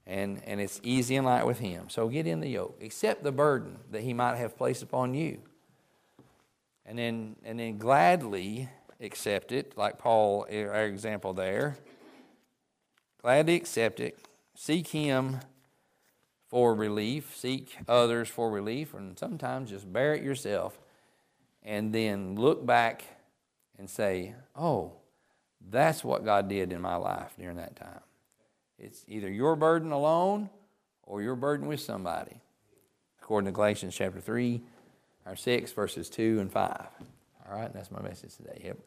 [0.06, 1.88] And, and it's easy and light with Him.
[1.88, 2.78] So get in the yoke.
[2.82, 5.40] Accept the burden that He might have placed upon you.
[6.84, 8.68] And then, and then gladly
[9.00, 11.78] accept it, like Paul, our example there
[13.24, 14.18] Gladly accept it.
[14.54, 15.40] Seek Him
[16.46, 17.34] for relief.
[17.34, 18.92] Seek others for relief.
[18.92, 20.78] And sometimes just bear it yourself.
[21.62, 23.02] And then look back
[23.78, 24.92] and say, oh,
[25.70, 28.00] that's what God did in my life during that time.
[28.78, 30.50] It's either your burden alone
[31.02, 32.42] or your burden with somebody.
[33.22, 34.60] According to Galatians chapter 3,
[35.24, 36.86] or 6, verses 2 and 5.
[37.48, 38.60] All right, that's my message today.
[38.66, 38.78] Yep.